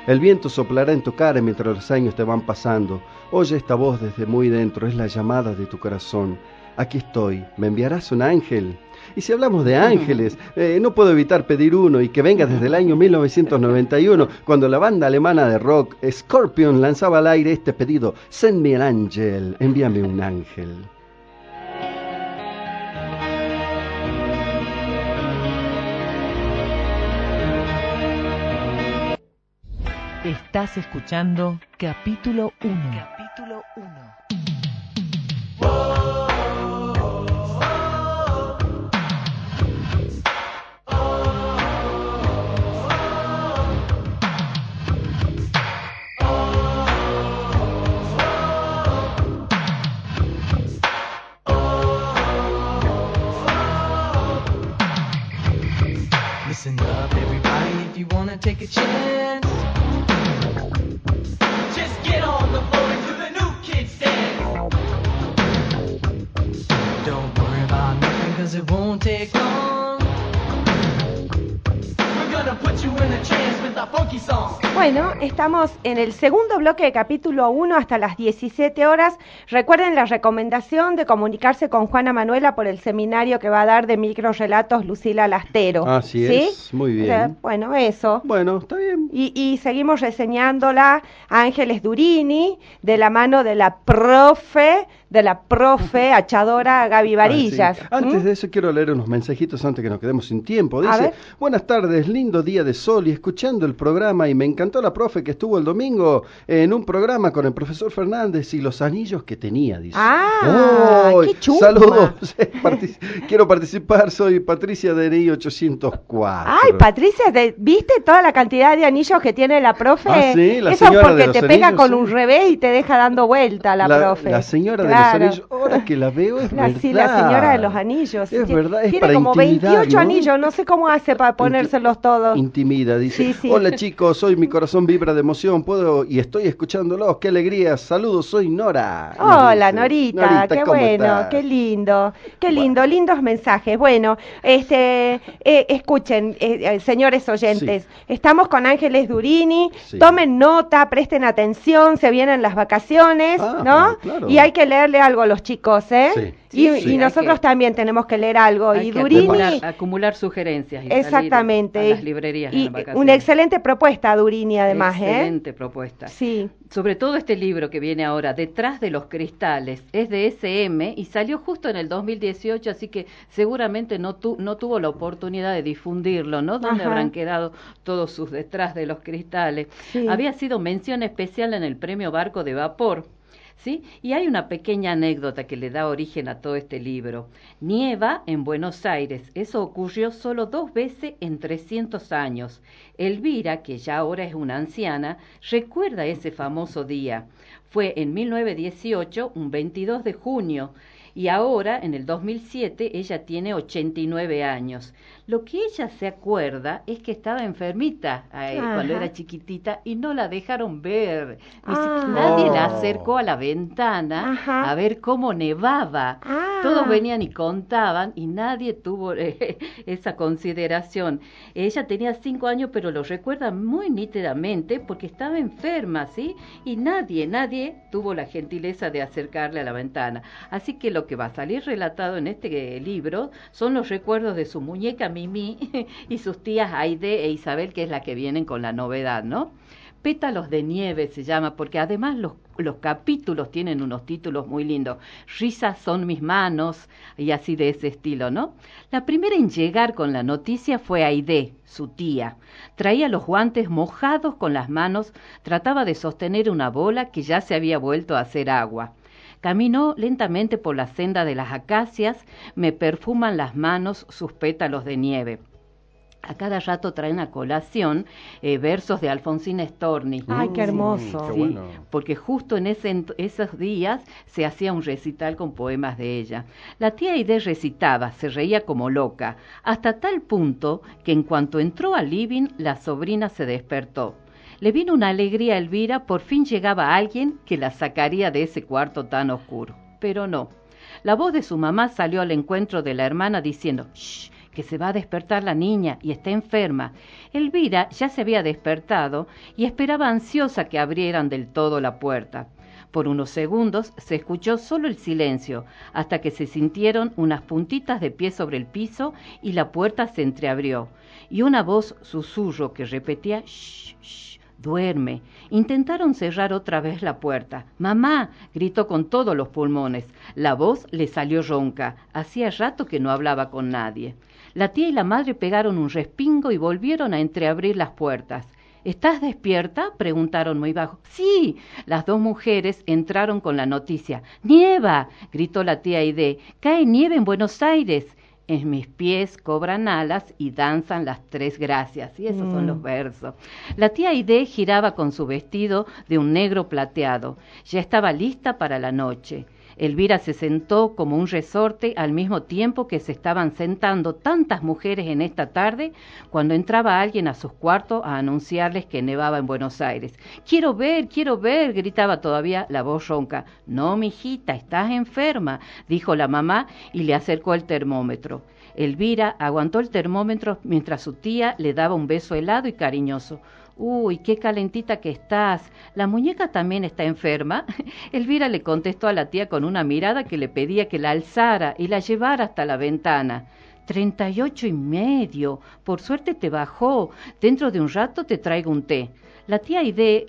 El 0.07 0.19
viento 0.19 0.49
soplará 0.49 0.91
en 0.91 1.03
tu 1.03 1.13
cara 1.15 1.41
mientras 1.41 1.75
los 1.75 1.91
años 1.91 2.15
te 2.15 2.23
van 2.23 2.45
pasando. 2.45 3.01
Oye 3.31 3.57
esta 3.57 3.75
voz 3.75 4.01
desde 4.01 4.25
muy 4.25 4.49
dentro, 4.49 4.87
es 4.87 4.95
la 4.95 5.05
llamada 5.07 5.53
de 5.53 5.67
tu 5.67 5.77
corazón. 5.77 6.39
Aquí 6.77 6.97
estoy, 6.97 7.45
¿me 7.57 7.67
enviarás 7.67 8.11
un 8.11 8.23
ángel? 8.23 8.79
Y 9.15 9.21
si 9.21 9.33
hablamos 9.33 9.65
de 9.65 9.75
ángeles, 9.75 10.37
eh, 10.55 10.79
no 10.81 10.93
puedo 10.93 11.11
evitar 11.11 11.47
pedir 11.47 11.75
uno 11.75 12.01
y 12.01 12.09
que 12.09 12.21
venga 12.21 12.45
desde 12.45 12.67
el 12.67 12.75
año 12.75 12.95
1991, 12.95 14.27
cuando 14.45 14.67
la 14.67 14.77
banda 14.77 15.07
alemana 15.07 15.47
de 15.47 15.59
rock 15.59 15.95
Scorpion 16.09 16.81
lanzaba 16.81 17.19
al 17.19 17.27
aire 17.27 17.51
este 17.51 17.73
pedido, 17.73 18.13
Send 18.29 18.61
me 18.61 18.75
an 18.75 18.81
angel, 18.81 19.55
envíame 19.59 20.03
un 20.03 20.21
ángel. 20.21 20.69
Estás 30.23 30.77
escuchando 30.77 31.59
capítulo 31.77 32.51
1. 32.61 32.75
Capítulo 32.93 33.63
1. 33.77 34.38
Take 58.41 58.61
a 58.61 58.67
chance. 58.67 59.48
Bueno, 74.79 75.11
estamos 75.19 75.71
en 75.83 75.97
el 75.97 76.13
segundo 76.13 76.57
bloque 76.57 76.85
de 76.85 76.93
capítulo 76.93 77.49
1 77.49 77.75
hasta 77.75 77.97
las 77.97 78.15
17 78.15 78.87
horas. 78.87 79.17
Recuerden 79.49 79.93
la 79.93 80.05
recomendación 80.05 80.95
de 80.95 81.05
comunicarse 81.05 81.67
con 81.67 81.87
Juana 81.87 82.13
Manuela 82.13 82.55
por 82.55 82.65
el 82.65 82.79
seminario 82.79 83.39
que 83.39 83.49
va 83.49 83.63
a 83.63 83.65
dar 83.65 83.87
de 83.87 83.97
microrelatos 83.97 84.85
Lucila 84.85 85.27
Lastero. 85.27 85.85
Así 85.85 86.25
¿Sí? 86.25 86.47
es, 86.49 86.73
muy 86.73 86.93
bien. 86.93 87.03
O 87.03 87.07
sea, 87.07 87.31
bueno, 87.41 87.75
eso. 87.75 88.21
Bueno, 88.23 88.59
está 88.59 88.77
bien. 88.77 89.09
Y, 89.11 89.33
y 89.35 89.57
seguimos 89.57 89.99
reseñándola 89.99 91.03
a 91.27 91.41
Ángeles 91.41 91.83
Durini 91.83 92.57
de 92.81 92.97
la 92.97 93.09
mano 93.09 93.43
de 93.43 93.55
la 93.55 93.79
profe, 93.79 94.87
de 95.09 95.23
la 95.23 95.41
profe 95.41 96.11
achadora 96.13 96.87
Gaby 96.87 97.15
Varillas. 97.15 97.77
Ah, 97.79 97.99
sí. 97.99 98.05
Antes 98.05 98.21
¿Mm? 98.21 98.25
de 98.25 98.31
eso 98.31 98.47
quiero 98.51 98.71
leer 98.71 98.91
unos 98.91 99.07
mensajitos 99.07 99.65
antes 99.65 99.81
que 99.83 99.89
nos 99.89 99.99
quedemos 99.99 100.27
sin 100.27 100.43
tiempo. 100.43 100.81
Dice, 100.81 101.13
buenas 101.39 101.65
tardes, 101.65 102.07
lindo 102.07 102.43
día 102.43 102.63
de 102.63 102.73
sol 102.73 103.07
y 103.07 103.11
escuchando 103.11 103.65
el 103.65 103.73
programa 103.75 104.27
y 104.29 104.35
me 104.35 104.45
encantó 104.45 104.81
la 104.81 104.93
profe 104.93 105.23
que 105.23 105.31
estuvo 105.31 105.57
el 105.57 105.63
domingo 105.63 106.23
en 106.47 106.73
un 106.73 106.85
programa 106.85 107.31
con 107.31 107.45
el 107.45 107.53
profesor 107.53 107.91
Fernández 107.91 108.53
y 108.53 108.61
los 108.61 108.81
anillos 108.81 109.23
que 109.23 109.35
tenía, 109.35 109.79
dice. 109.79 109.97
Ah, 109.99 111.11
qué 111.25 111.39
chuma. 111.39 111.59
Saludos, 111.59 112.35
Partic- 112.63 112.99
quiero 113.27 113.47
participar, 113.47 114.11
soy 114.11 114.39
Patricia 114.39 114.93
DNI 114.93 115.29
804. 115.31 116.53
Ay, 116.63 116.73
Patricia, 116.77 117.31
¿te- 117.31 117.55
¿viste 117.57 117.95
toda 118.05 118.21
la 118.21 118.31
cantidad 118.33 118.77
de 118.77 118.85
anillos 118.85 119.19
que 119.21 119.33
tiene 119.33 119.59
la 119.61 119.73
profe? 119.73 120.09
Ah, 120.09 120.31
sí, 120.33 120.61
la 120.61 120.71
Eso 120.71 120.85
es 120.85 120.91
porque 120.99 121.13
de 121.15 121.27
los 121.27 121.33
te 121.35 121.47
pega 121.47 121.75
con 121.75 121.87
sí. 121.89 121.93
un 121.93 122.07
revés 122.07 122.51
y 122.51 122.57
te 122.57 122.67
deja 122.67 122.97
dando 122.97 123.27
vuelta 123.27 123.75
la, 123.75 123.87
profe. 123.87 124.29
la 124.29 124.41
señora 124.41 124.83
Claro. 124.83 124.89
de 124.89 124.98
los 124.99 125.13
anillos, 125.15 125.43
ahora 125.49 125.85
que 125.85 125.95
la 125.97 126.09
veo 126.09 126.39
es 126.39 126.51
La, 126.51 126.63
verdad. 126.63 126.79
sí, 126.81 126.93
la 126.93 127.07
señora 127.17 127.51
de 127.51 127.57
los 127.59 127.75
anillos. 127.75 128.31
Es 128.33 128.47
verdad, 128.47 128.83
es 128.83 128.91
Tiene 128.91 128.99
para 129.01 129.13
como 129.13 129.29
intimidar, 129.33 129.71
28 129.77 129.95
¿no? 129.95 130.01
anillos, 130.01 130.39
no 130.39 130.51
sé 130.51 130.65
cómo 130.65 130.87
hace 130.87 131.15
para 131.15 131.35
ponérselos 131.35 132.01
todos. 132.01 132.37
Intimida, 132.37 132.97
dice. 132.97 133.17
Sí, 133.17 133.33
sí. 133.33 133.49
Hola 133.51 133.71
chicos, 133.75 134.17
soy 134.17 134.35
mi 134.35 134.47
corazón 134.47 134.85
vibra 134.85 135.13
de 135.13 135.19
emoción, 135.19 135.63
puedo 135.63 136.05
y 136.05 136.19
estoy 136.19 136.47
escuchándolos. 136.47 137.17
Qué 137.17 137.27
alegría. 137.29 137.77
Saludos, 137.77 138.25
soy 138.27 138.49
Nora. 138.49 139.13
Hola. 139.19 139.71
Norita, 139.71 140.47
qué 140.47 140.55
¿cómo 140.61 140.73
bueno, 140.73 141.03
estás? 141.05 141.27
qué 141.29 141.43
lindo, 141.43 142.13
qué 142.39 142.51
lindo, 142.51 142.85
lindos 142.85 143.21
mensajes. 143.21 143.77
Bueno, 143.77 144.17
este, 144.43 145.21
eh, 145.43 145.65
escuchen, 145.69 146.35
eh, 146.39 146.59
eh, 146.75 146.79
señores 146.79 147.27
oyentes, 147.29 147.87
estamos 148.07 148.47
con 148.47 148.65
Ángeles 148.65 149.07
Durini, 149.07 149.71
tomen 149.99 150.37
nota, 150.37 150.89
presten 150.89 151.23
atención, 151.23 151.97
se 151.97 152.09
vienen 152.11 152.41
las 152.41 152.55
vacaciones, 152.55 153.39
Ah, 153.41 153.61
¿no? 153.63 153.97
claro. 153.99 154.29
Y 154.29 154.37
hay 154.39 154.51
que 154.51 154.65
leerle 154.89 154.99
algo 155.07 155.21
a 155.21 155.27
los 155.27 155.43
chicos, 155.43 155.91
¿eh? 155.91 156.09
Sí. 156.13 156.33
Y, 156.51 156.67
Sí, 156.81 156.93
y 156.93 156.97
nosotros 156.97 157.35
que- 157.35 157.41
también 157.43 157.75
tenemos 157.75 158.07
que 158.07 158.17
leer 158.17 158.35
algo. 158.37 158.71
Hay 158.71 158.87
y 158.87 158.91
que 158.91 158.99
Durini, 159.01 159.19
acumular, 159.21 159.53
acumular 159.65 160.15
sugerencias 160.15 160.83
y 160.83 160.87
salir 160.87 161.05
exactamente. 161.05 161.79
a 161.79 161.89
las 161.95 162.03
librerías 162.03 162.51
en 162.53 162.59
y 162.59 162.69
vacaciones. 162.69 162.99
una 163.01 163.13
excelente 163.13 163.59
propuesta, 163.59 164.15
Durini, 164.15 164.57
además, 164.57 164.95
¿eh? 164.99 165.11
Excelente 165.11 165.53
propuesta. 165.53 166.07
Sí. 166.07 166.49
Sobre 166.71 166.95
todo 166.95 167.15
este 167.17 167.35
libro 167.35 167.69
que 167.69 167.79
viene 167.79 168.03
ahora, 168.03 168.33
Detrás 168.33 168.79
de 168.79 168.89
los 168.89 169.05
Cristales, 169.05 169.83
es 169.93 170.09
de 170.09 170.25
SM 170.25 170.95
y 170.97 171.05
salió 171.05 171.37
justo 171.37 171.69
en 171.69 171.75
el 171.75 171.87
2018, 171.87 172.71
así 172.71 172.87
que 172.87 173.05
seguramente 173.29 173.99
no, 173.99 174.15
tu- 174.15 174.35
no 174.39 174.57
tuvo 174.57 174.79
la 174.79 174.89
oportunidad 174.89 175.53
de 175.53 175.61
difundirlo, 175.61 176.41
¿no? 176.41 176.57
¿Dónde 176.57 176.81
Ajá. 176.81 176.89
habrán 176.89 177.11
quedado 177.11 177.53
todos 177.83 178.11
sus 178.11 178.31
Detrás 178.31 178.73
de 178.73 178.87
los 178.87 178.99
Cristales? 179.01 179.67
Sí. 179.91 180.07
Había 180.07 180.33
sido 180.33 180.57
mención 180.57 181.03
especial 181.03 181.53
en 181.53 181.63
el 181.63 181.75
premio 181.77 182.09
Barco 182.11 182.43
de 182.43 182.55
Vapor. 182.55 183.05
¿Sí? 183.63 183.83
Y 184.01 184.13
hay 184.13 184.25
una 184.25 184.47
pequeña 184.47 184.93
anécdota 184.93 185.45
que 185.45 185.57
le 185.57 185.69
da 185.69 185.89
origen 185.89 186.29
a 186.29 186.39
todo 186.39 186.55
este 186.55 186.79
libro. 186.79 187.27
Nieva 187.59 188.23
en 188.25 188.45
Buenos 188.45 188.85
Aires. 188.85 189.31
Eso 189.35 189.61
ocurrió 189.61 190.11
solo 190.11 190.45
dos 190.45 190.73
veces 190.73 191.15
en 191.19 191.39
300 191.39 192.13
años. 192.13 192.61
Elvira, 192.97 193.61
que 193.61 193.77
ya 193.77 193.97
ahora 193.97 194.23
es 194.23 194.33
una 194.33 194.55
anciana, 194.55 195.17
recuerda 195.51 196.05
ese 196.05 196.31
famoso 196.31 196.85
día. 196.85 197.27
Fue 197.69 197.93
en 197.97 198.13
1918, 198.13 199.33
un 199.35 199.51
22 199.51 200.05
de 200.05 200.13
junio, 200.13 200.73
y 201.15 201.27
ahora, 201.27 201.79
en 201.79 201.93
el 201.93 202.05
2007, 202.05 202.97
ella 202.97 203.25
tiene 203.25 203.53
89 203.53 204.43
años. 204.43 204.93
Lo 205.27 205.45
que 205.45 205.57
ella 205.65 205.89
se 205.89 206.07
acuerda 206.07 206.83
es 206.87 206.99
que 206.99 207.11
estaba 207.11 207.43
enfermita 207.43 208.25
eh, 208.33 208.57
cuando 208.61 208.95
era 208.95 209.11
chiquitita 209.13 209.81
y 209.83 209.95
no 209.95 210.13
la 210.13 210.27
dejaron 210.27 210.81
ver. 210.81 211.37
Ni 211.67 211.73
Ah. 211.75 211.99
siquiera 212.01 212.07
nadie 212.07 212.45
la 212.51 212.67
Oh. 212.67 212.77
acercó 212.77 213.17
a 213.17 213.23
la 213.23 213.35
ventana 213.35 214.31
Ajá. 214.33 214.69
a 214.69 214.75
ver 214.75 214.99
cómo 215.01 215.33
nevaba. 215.33 216.19
Ah. 216.23 216.48
Todos 216.61 216.87
venían 216.87 217.21
y 217.21 217.31
contaban 217.31 218.11
y 218.15 218.27
nadie 218.27 218.73
tuvo 218.73 219.13
eh, 219.15 219.57
esa 219.85 220.15
consideración. 220.15 221.21
Ella 221.55 221.87
tenía 221.87 222.13
cinco 222.13 222.47
años, 222.47 222.69
pero 222.73 222.91
lo 222.91 223.03
recuerda 223.03 223.51
muy 223.51 223.89
nítidamente 223.89 224.79
porque 224.79 225.05
estaba 225.05 225.39
enferma, 225.39 226.07
¿sí? 226.07 226.35
Y 226.65 226.75
nadie, 226.77 227.27
nadie 227.27 227.75
tuvo 227.91 228.13
la 228.13 228.25
gentileza 228.25 228.89
de 228.89 229.01
acercarle 229.01 229.61
a 229.61 229.63
la 229.63 229.71
ventana. 229.71 230.23
Así 230.49 230.73
que 230.75 230.91
lo 230.91 231.07
que 231.07 231.15
va 231.15 231.25
a 231.25 231.35
salir 231.35 231.63
relatado 231.63 232.17
en 232.17 232.27
este 232.27 232.77
eh, 232.77 232.81
libro 232.81 233.31
son 233.51 233.73
los 233.73 233.89
recuerdos 233.89 234.35
de 234.35 234.45
su 234.45 234.61
muñeca 234.61 235.09
Mimi 235.09 235.57
y 236.09 236.17
sus 236.17 236.43
tías 236.43 236.71
Aide 236.73 237.25
e 237.25 237.31
Isabel, 237.31 237.73
que 237.73 237.83
es 237.83 237.89
la 237.89 238.01
que 238.01 238.15
vienen 238.15 238.45
con 238.45 238.61
la 238.61 238.73
novedad, 238.73 239.23
¿no? 239.23 239.51
Pétalos 240.01 240.49
de 240.49 240.63
nieve 240.63 241.09
se 241.09 241.23
llama, 241.23 241.57
porque 241.57 241.77
además 241.77 242.15
los, 242.15 242.33
los 242.57 242.77
capítulos 242.77 243.51
tienen 243.51 243.81
unos 243.81 244.05
títulos 244.05 244.47
muy 244.47 244.63
lindos. 244.63 244.97
Risas 245.37 245.77
son 245.79 246.05
mis 246.05 246.21
manos, 246.21 246.87
y 247.17 247.31
así 247.31 247.57
de 247.57 247.67
ese 247.67 247.87
estilo, 247.87 248.31
¿no? 248.31 248.53
La 248.91 249.05
primera 249.05 249.35
en 249.35 249.49
llegar 249.49 249.93
con 249.95 250.13
la 250.13 250.23
noticia 250.23 250.79
fue 250.79 251.03
Aide, 251.03 251.53
su 251.65 251.89
tía. 251.89 252.37
Traía 252.75 253.09
los 253.09 253.25
guantes 253.25 253.69
mojados 253.69 254.35
con 254.35 254.53
las 254.53 254.69
manos, 254.69 255.11
trataba 255.43 255.83
de 255.83 255.95
sostener 255.95 256.49
una 256.49 256.69
bola 256.69 257.11
que 257.11 257.21
ya 257.21 257.41
se 257.41 257.55
había 257.55 257.77
vuelto 257.77 258.15
a 258.15 258.21
hacer 258.21 258.49
agua. 258.49 258.93
Caminó 259.41 259.95
lentamente 259.97 260.57
por 260.57 260.77
la 260.77 260.87
senda 260.87 261.25
de 261.25 261.35
las 261.35 261.51
acacias, 261.51 262.25
me 262.55 262.71
perfuman 262.71 263.35
las 263.35 263.53
manos 263.53 264.05
sus 264.09 264.31
pétalos 264.31 264.85
de 264.85 264.95
nieve. 264.95 265.39
A 266.21 266.35
cada 266.35 266.59
rato 266.59 266.93
traen 266.93 267.19
a 267.19 267.31
colación 267.31 268.05
eh, 268.41 268.57
versos 268.57 269.01
de 269.01 269.09
Alfonsín 269.09 269.59
Storni. 269.59 270.23
Ay, 270.27 270.49
qué 270.53 270.61
hermoso. 270.61 271.27
qué 271.27 271.31
bueno. 271.31 271.61
porque 271.89 272.15
justo 272.15 272.57
en 272.57 272.67
ese, 272.67 273.05
esos 273.17 273.57
días 273.57 274.03
se 274.25 274.45
hacía 274.45 274.73
un 274.73 274.83
recital 274.83 275.35
con 275.35 275.53
poemas 275.53 275.97
de 275.97 276.19
ella. 276.19 276.45
La 276.77 276.91
tía 276.91 277.13
Aide 277.13 277.39
recitaba, 277.39 278.11
se 278.11 278.29
reía 278.29 278.65
como 278.65 278.89
loca, 278.89 279.37
hasta 279.63 279.99
tal 279.99 280.21
punto 280.21 280.81
que 281.03 281.13
en 281.13 281.23
cuanto 281.23 281.59
entró 281.59 281.95
al 281.95 282.09
living, 282.09 282.49
la 282.57 282.75
sobrina 282.75 283.29
se 283.29 283.45
despertó. 283.45 284.15
Le 284.59 284.73
vino 284.73 284.93
una 284.93 285.07
alegría 285.07 285.53
a 285.53 285.57
Elvira, 285.57 286.05
por 286.05 286.19
fin 286.19 286.43
llegaba 286.43 286.93
alguien 286.95 287.39
que 287.45 287.57
la 287.57 287.71
sacaría 287.71 288.29
de 288.29 288.43
ese 288.43 288.63
cuarto 288.63 289.05
tan 289.05 289.31
oscuro. 289.31 289.75
Pero 290.01 290.27
no. 290.27 290.49
La 291.03 291.15
voz 291.15 291.31
de 291.31 291.43
su 291.43 291.57
mamá 291.57 291.87
salió 291.87 292.21
al 292.21 292.31
encuentro 292.31 292.81
de 292.81 292.93
la 292.93 293.05
hermana 293.05 293.41
diciendo, 293.41 293.87
¡Shh! 293.93 294.31
Que 294.51 294.63
se 294.63 294.77
va 294.77 294.89
a 294.89 294.93
despertar 294.93 295.43
la 295.43 295.53
niña 295.53 295.99
y 296.01 296.11
está 296.11 296.29
enferma. 296.29 296.93
Elvira 297.33 297.89
ya 297.89 298.09
se 298.09 298.21
había 298.21 298.43
despertado 298.43 299.27
y 299.55 299.65
esperaba 299.65 300.09
ansiosa 300.09 300.65
que 300.65 300.79
abrieran 300.79 301.29
del 301.29 301.47
todo 301.47 301.79
la 301.81 301.99
puerta. 301.99 302.47
Por 302.91 303.07
unos 303.07 303.29
segundos 303.29 303.93
se 303.97 304.15
escuchó 304.15 304.57
solo 304.57 304.87
el 304.87 304.97
silencio, 304.97 305.65
hasta 305.93 306.21
que 306.21 306.31
se 306.31 306.47
sintieron 306.47 307.13
unas 307.17 307.41
puntitas 307.41 308.01
de 308.01 308.09
pie 308.09 308.31
sobre 308.31 308.57
el 308.57 308.65
piso 308.65 309.13
y 309.43 309.51
la 309.51 309.71
puerta 309.71 310.07
se 310.07 310.23
entreabrió. 310.23 310.89
Y 311.29 311.43
una 311.43 311.61
voz 311.61 311.95
susurro 312.01 312.73
que 312.73 312.85
repetía 312.85 313.43
shh, 313.45 313.95
shh, 314.01 314.39
duerme. 314.57 315.21
Intentaron 315.51 316.15
cerrar 316.15 316.51
otra 316.51 316.81
vez 316.81 317.03
la 317.03 317.19
puerta. 317.19 317.65
Mamá, 317.77 318.31
gritó 318.55 318.87
con 318.87 319.05
todos 319.05 319.35
los 319.35 319.49
pulmones. 319.49 320.05
La 320.33 320.55
voz 320.55 320.87
le 320.89 321.05
salió 321.05 321.43
ronca. 321.43 321.95
Hacía 322.13 322.49
rato 322.49 322.87
que 322.87 322.99
no 322.99 323.11
hablaba 323.11 323.51
con 323.51 323.69
nadie. 323.69 324.15
La 324.53 324.69
tía 324.69 324.87
y 324.89 324.91
la 324.91 325.03
madre 325.03 325.33
pegaron 325.35 325.77
un 325.77 325.89
respingo 325.89 326.51
y 326.51 326.57
volvieron 326.57 327.13
a 327.13 327.19
entreabrir 327.19 327.75
las 327.77 327.91
puertas. 327.91 328.47
¿Estás 328.85 329.21
despierta? 329.21 329.91
preguntaron 329.97 330.59
muy 330.59 330.71
bajo. 330.73 330.99
Sí. 331.09 331.57
Las 331.85 332.05
dos 332.05 332.19
mujeres 332.19 332.81
entraron 332.85 333.41
con 333.41 333.57
la 333.57 333.65
noticia. 333.65 334.23
¡Nieva! 334.43 335.09
gritó 335.31 335.63
la 335.63 335.81
tía 335.81 335.99
Aide. 335.99 336.39
¡Cae 336.59 336.85
nieve 336.85 337.15
en 337.15 337.25
Buenos 337.25 337.61
Aires! 337.61 338.05
En 338.47 338.67
mis 338.69 338.87
pies 338.87 339.37
cobran 339.37 339.87
alas 339.87 340.33
y 340.39 340.49
danzan 340.49 341.05
las 341.05 341.23
tres 341.29 341.59
gracias. 341.59 342.19
Y 342.19 342.25
esos 342.25 342.51
son 342.51 342.63
Mm. 342.63 342.67
los 342.67 342.81
versos. 342.81 343.35
La 343.77 343.89
tía 343.89 344.09
Aide 344.09 344.45
giraba 344.45 344.95
con 344.95 345.11
su 345.11 345.27
vestido 345.27 345.85
de 346.07 346.17
un 346.17 346.33
negro 346.33 346.67
plateado. 346.67 347.37
Ya 347.65 347.79
estaba 347.79 348.11
lista 348.11 348.57
para 348.57 348.79
la 348.79 348.91
noche. 348.91 349.45
Elvira 349.79 350.19
se 350.19 350.33
sentó 350.33 350.93
como 350.93 351.15
un 351.15 351.27
resorte 351.27 351.93
al 351.95 352.11
mismo 352.11 352.43
tiempo 352.43 352.85
que 352.87 352.99
se 352.99 353.13
estaban 353.13 353.55
sentando 353.55 354.13
tantas 354.13 354.61
mujeres 354.61 355.07
en 355.07 355.21
esta 355.21 355.47
tarde 355.47 355.93
cuando 356.29 356.53
entraba 356.53 356.99
alguien 356.99 357.29
a 357.29 357.33
sus 357.33 357.53
cuartos 357.53 358.01
a 358.03 358.17
anunciarles 358.17 358.85
que 358.85 359.01
nevaba 359.01 359.37
en 359.37 359.47
Buenos 359.47 359.79
Aires. 359.79 360.19
Quiero 360.47 360.73
ver, 360.73 361.07
quiero 361.07 361.37
ver, 361.37 361.71
gritaba 361.71 362.19
todavía 362.19 362.65
la 362.69 362.83
voz 362.83 363.07
ronca. 363.07 363.45
No, 363.65 363.95
mijita, 363.95 364.53
estás 364.53 364.91
enferma, 364.91 365.61
dijo 365.87 366.13
la 366.13 366.27
mamá 366.27 366.67
y 366.91 367.03
le 367.03 367.15
acercó 367.15 367.53
el 367.53 367.63
termómetro. 367.63 368.41
Elvira 368.75 369.35
aguantó 369.39 369.79
el 369.79 369.89
termómetro 369.89 370.59
mientras 370.63 371.01
su 371.01 371.13
tía 371.13 371.55
le 371.57 371.73
daba 371.73 371.95
un 371.95 372.07
beso 372.07 372.35
helado 372.35 372.67
y 372.67 372.73
cariñoso. 372.73 373.39
Uy, 373.81 374.17
qué 374.17 374.37
calentita 374.37 374.97
que 374.97 375.09
estás. 375.09 375.61
¿La 375.95 376.05
muñeca 376.05 376.51
también 376.51 376.83
está 376.83 377.05
enferma? 377.05 377.65
Elvira 378.11 378.49
le 378.49 378.61
contestó 378.61 379.07
a 379.07 379.13
la 379.13 379.29
tía 379.29 379.47
con 379.47 379.63
una 379.63 379.85
mirada 379.85 380.25
que 380.25 380.37
le 380.37 380.49
pedía 380.49 380.89
que 380.89 380.99
la 380.99 381.11
alzara 381.11 381.75
y 381.77 381.87
la 381.87 381.99
llevara 381.99 382.43
hasta 382.43 382.65
la 382.65 382.75
ventana. 382.75 383.45
Treinta 383.85 384.29
y 384.29 384.41
ocho 384.41 384.67
y 384.67 384.73
medio. 384.73 385.61
Por 385.85 386.01
suerte 386.01 386.33
te 386.33 386.49
bajó. 386.49 387.11
Dentro 387.39 387.71
de 387.71 387.79
un 387.79 387.87
rato 387.87 388.25
te 388.25 388.37
traigo 388.37 388.69
un 388.69 388.83
té. 388.83 389.11
La 389.47 389.59
tía 389.59 389.79
Aide 389.79 390.27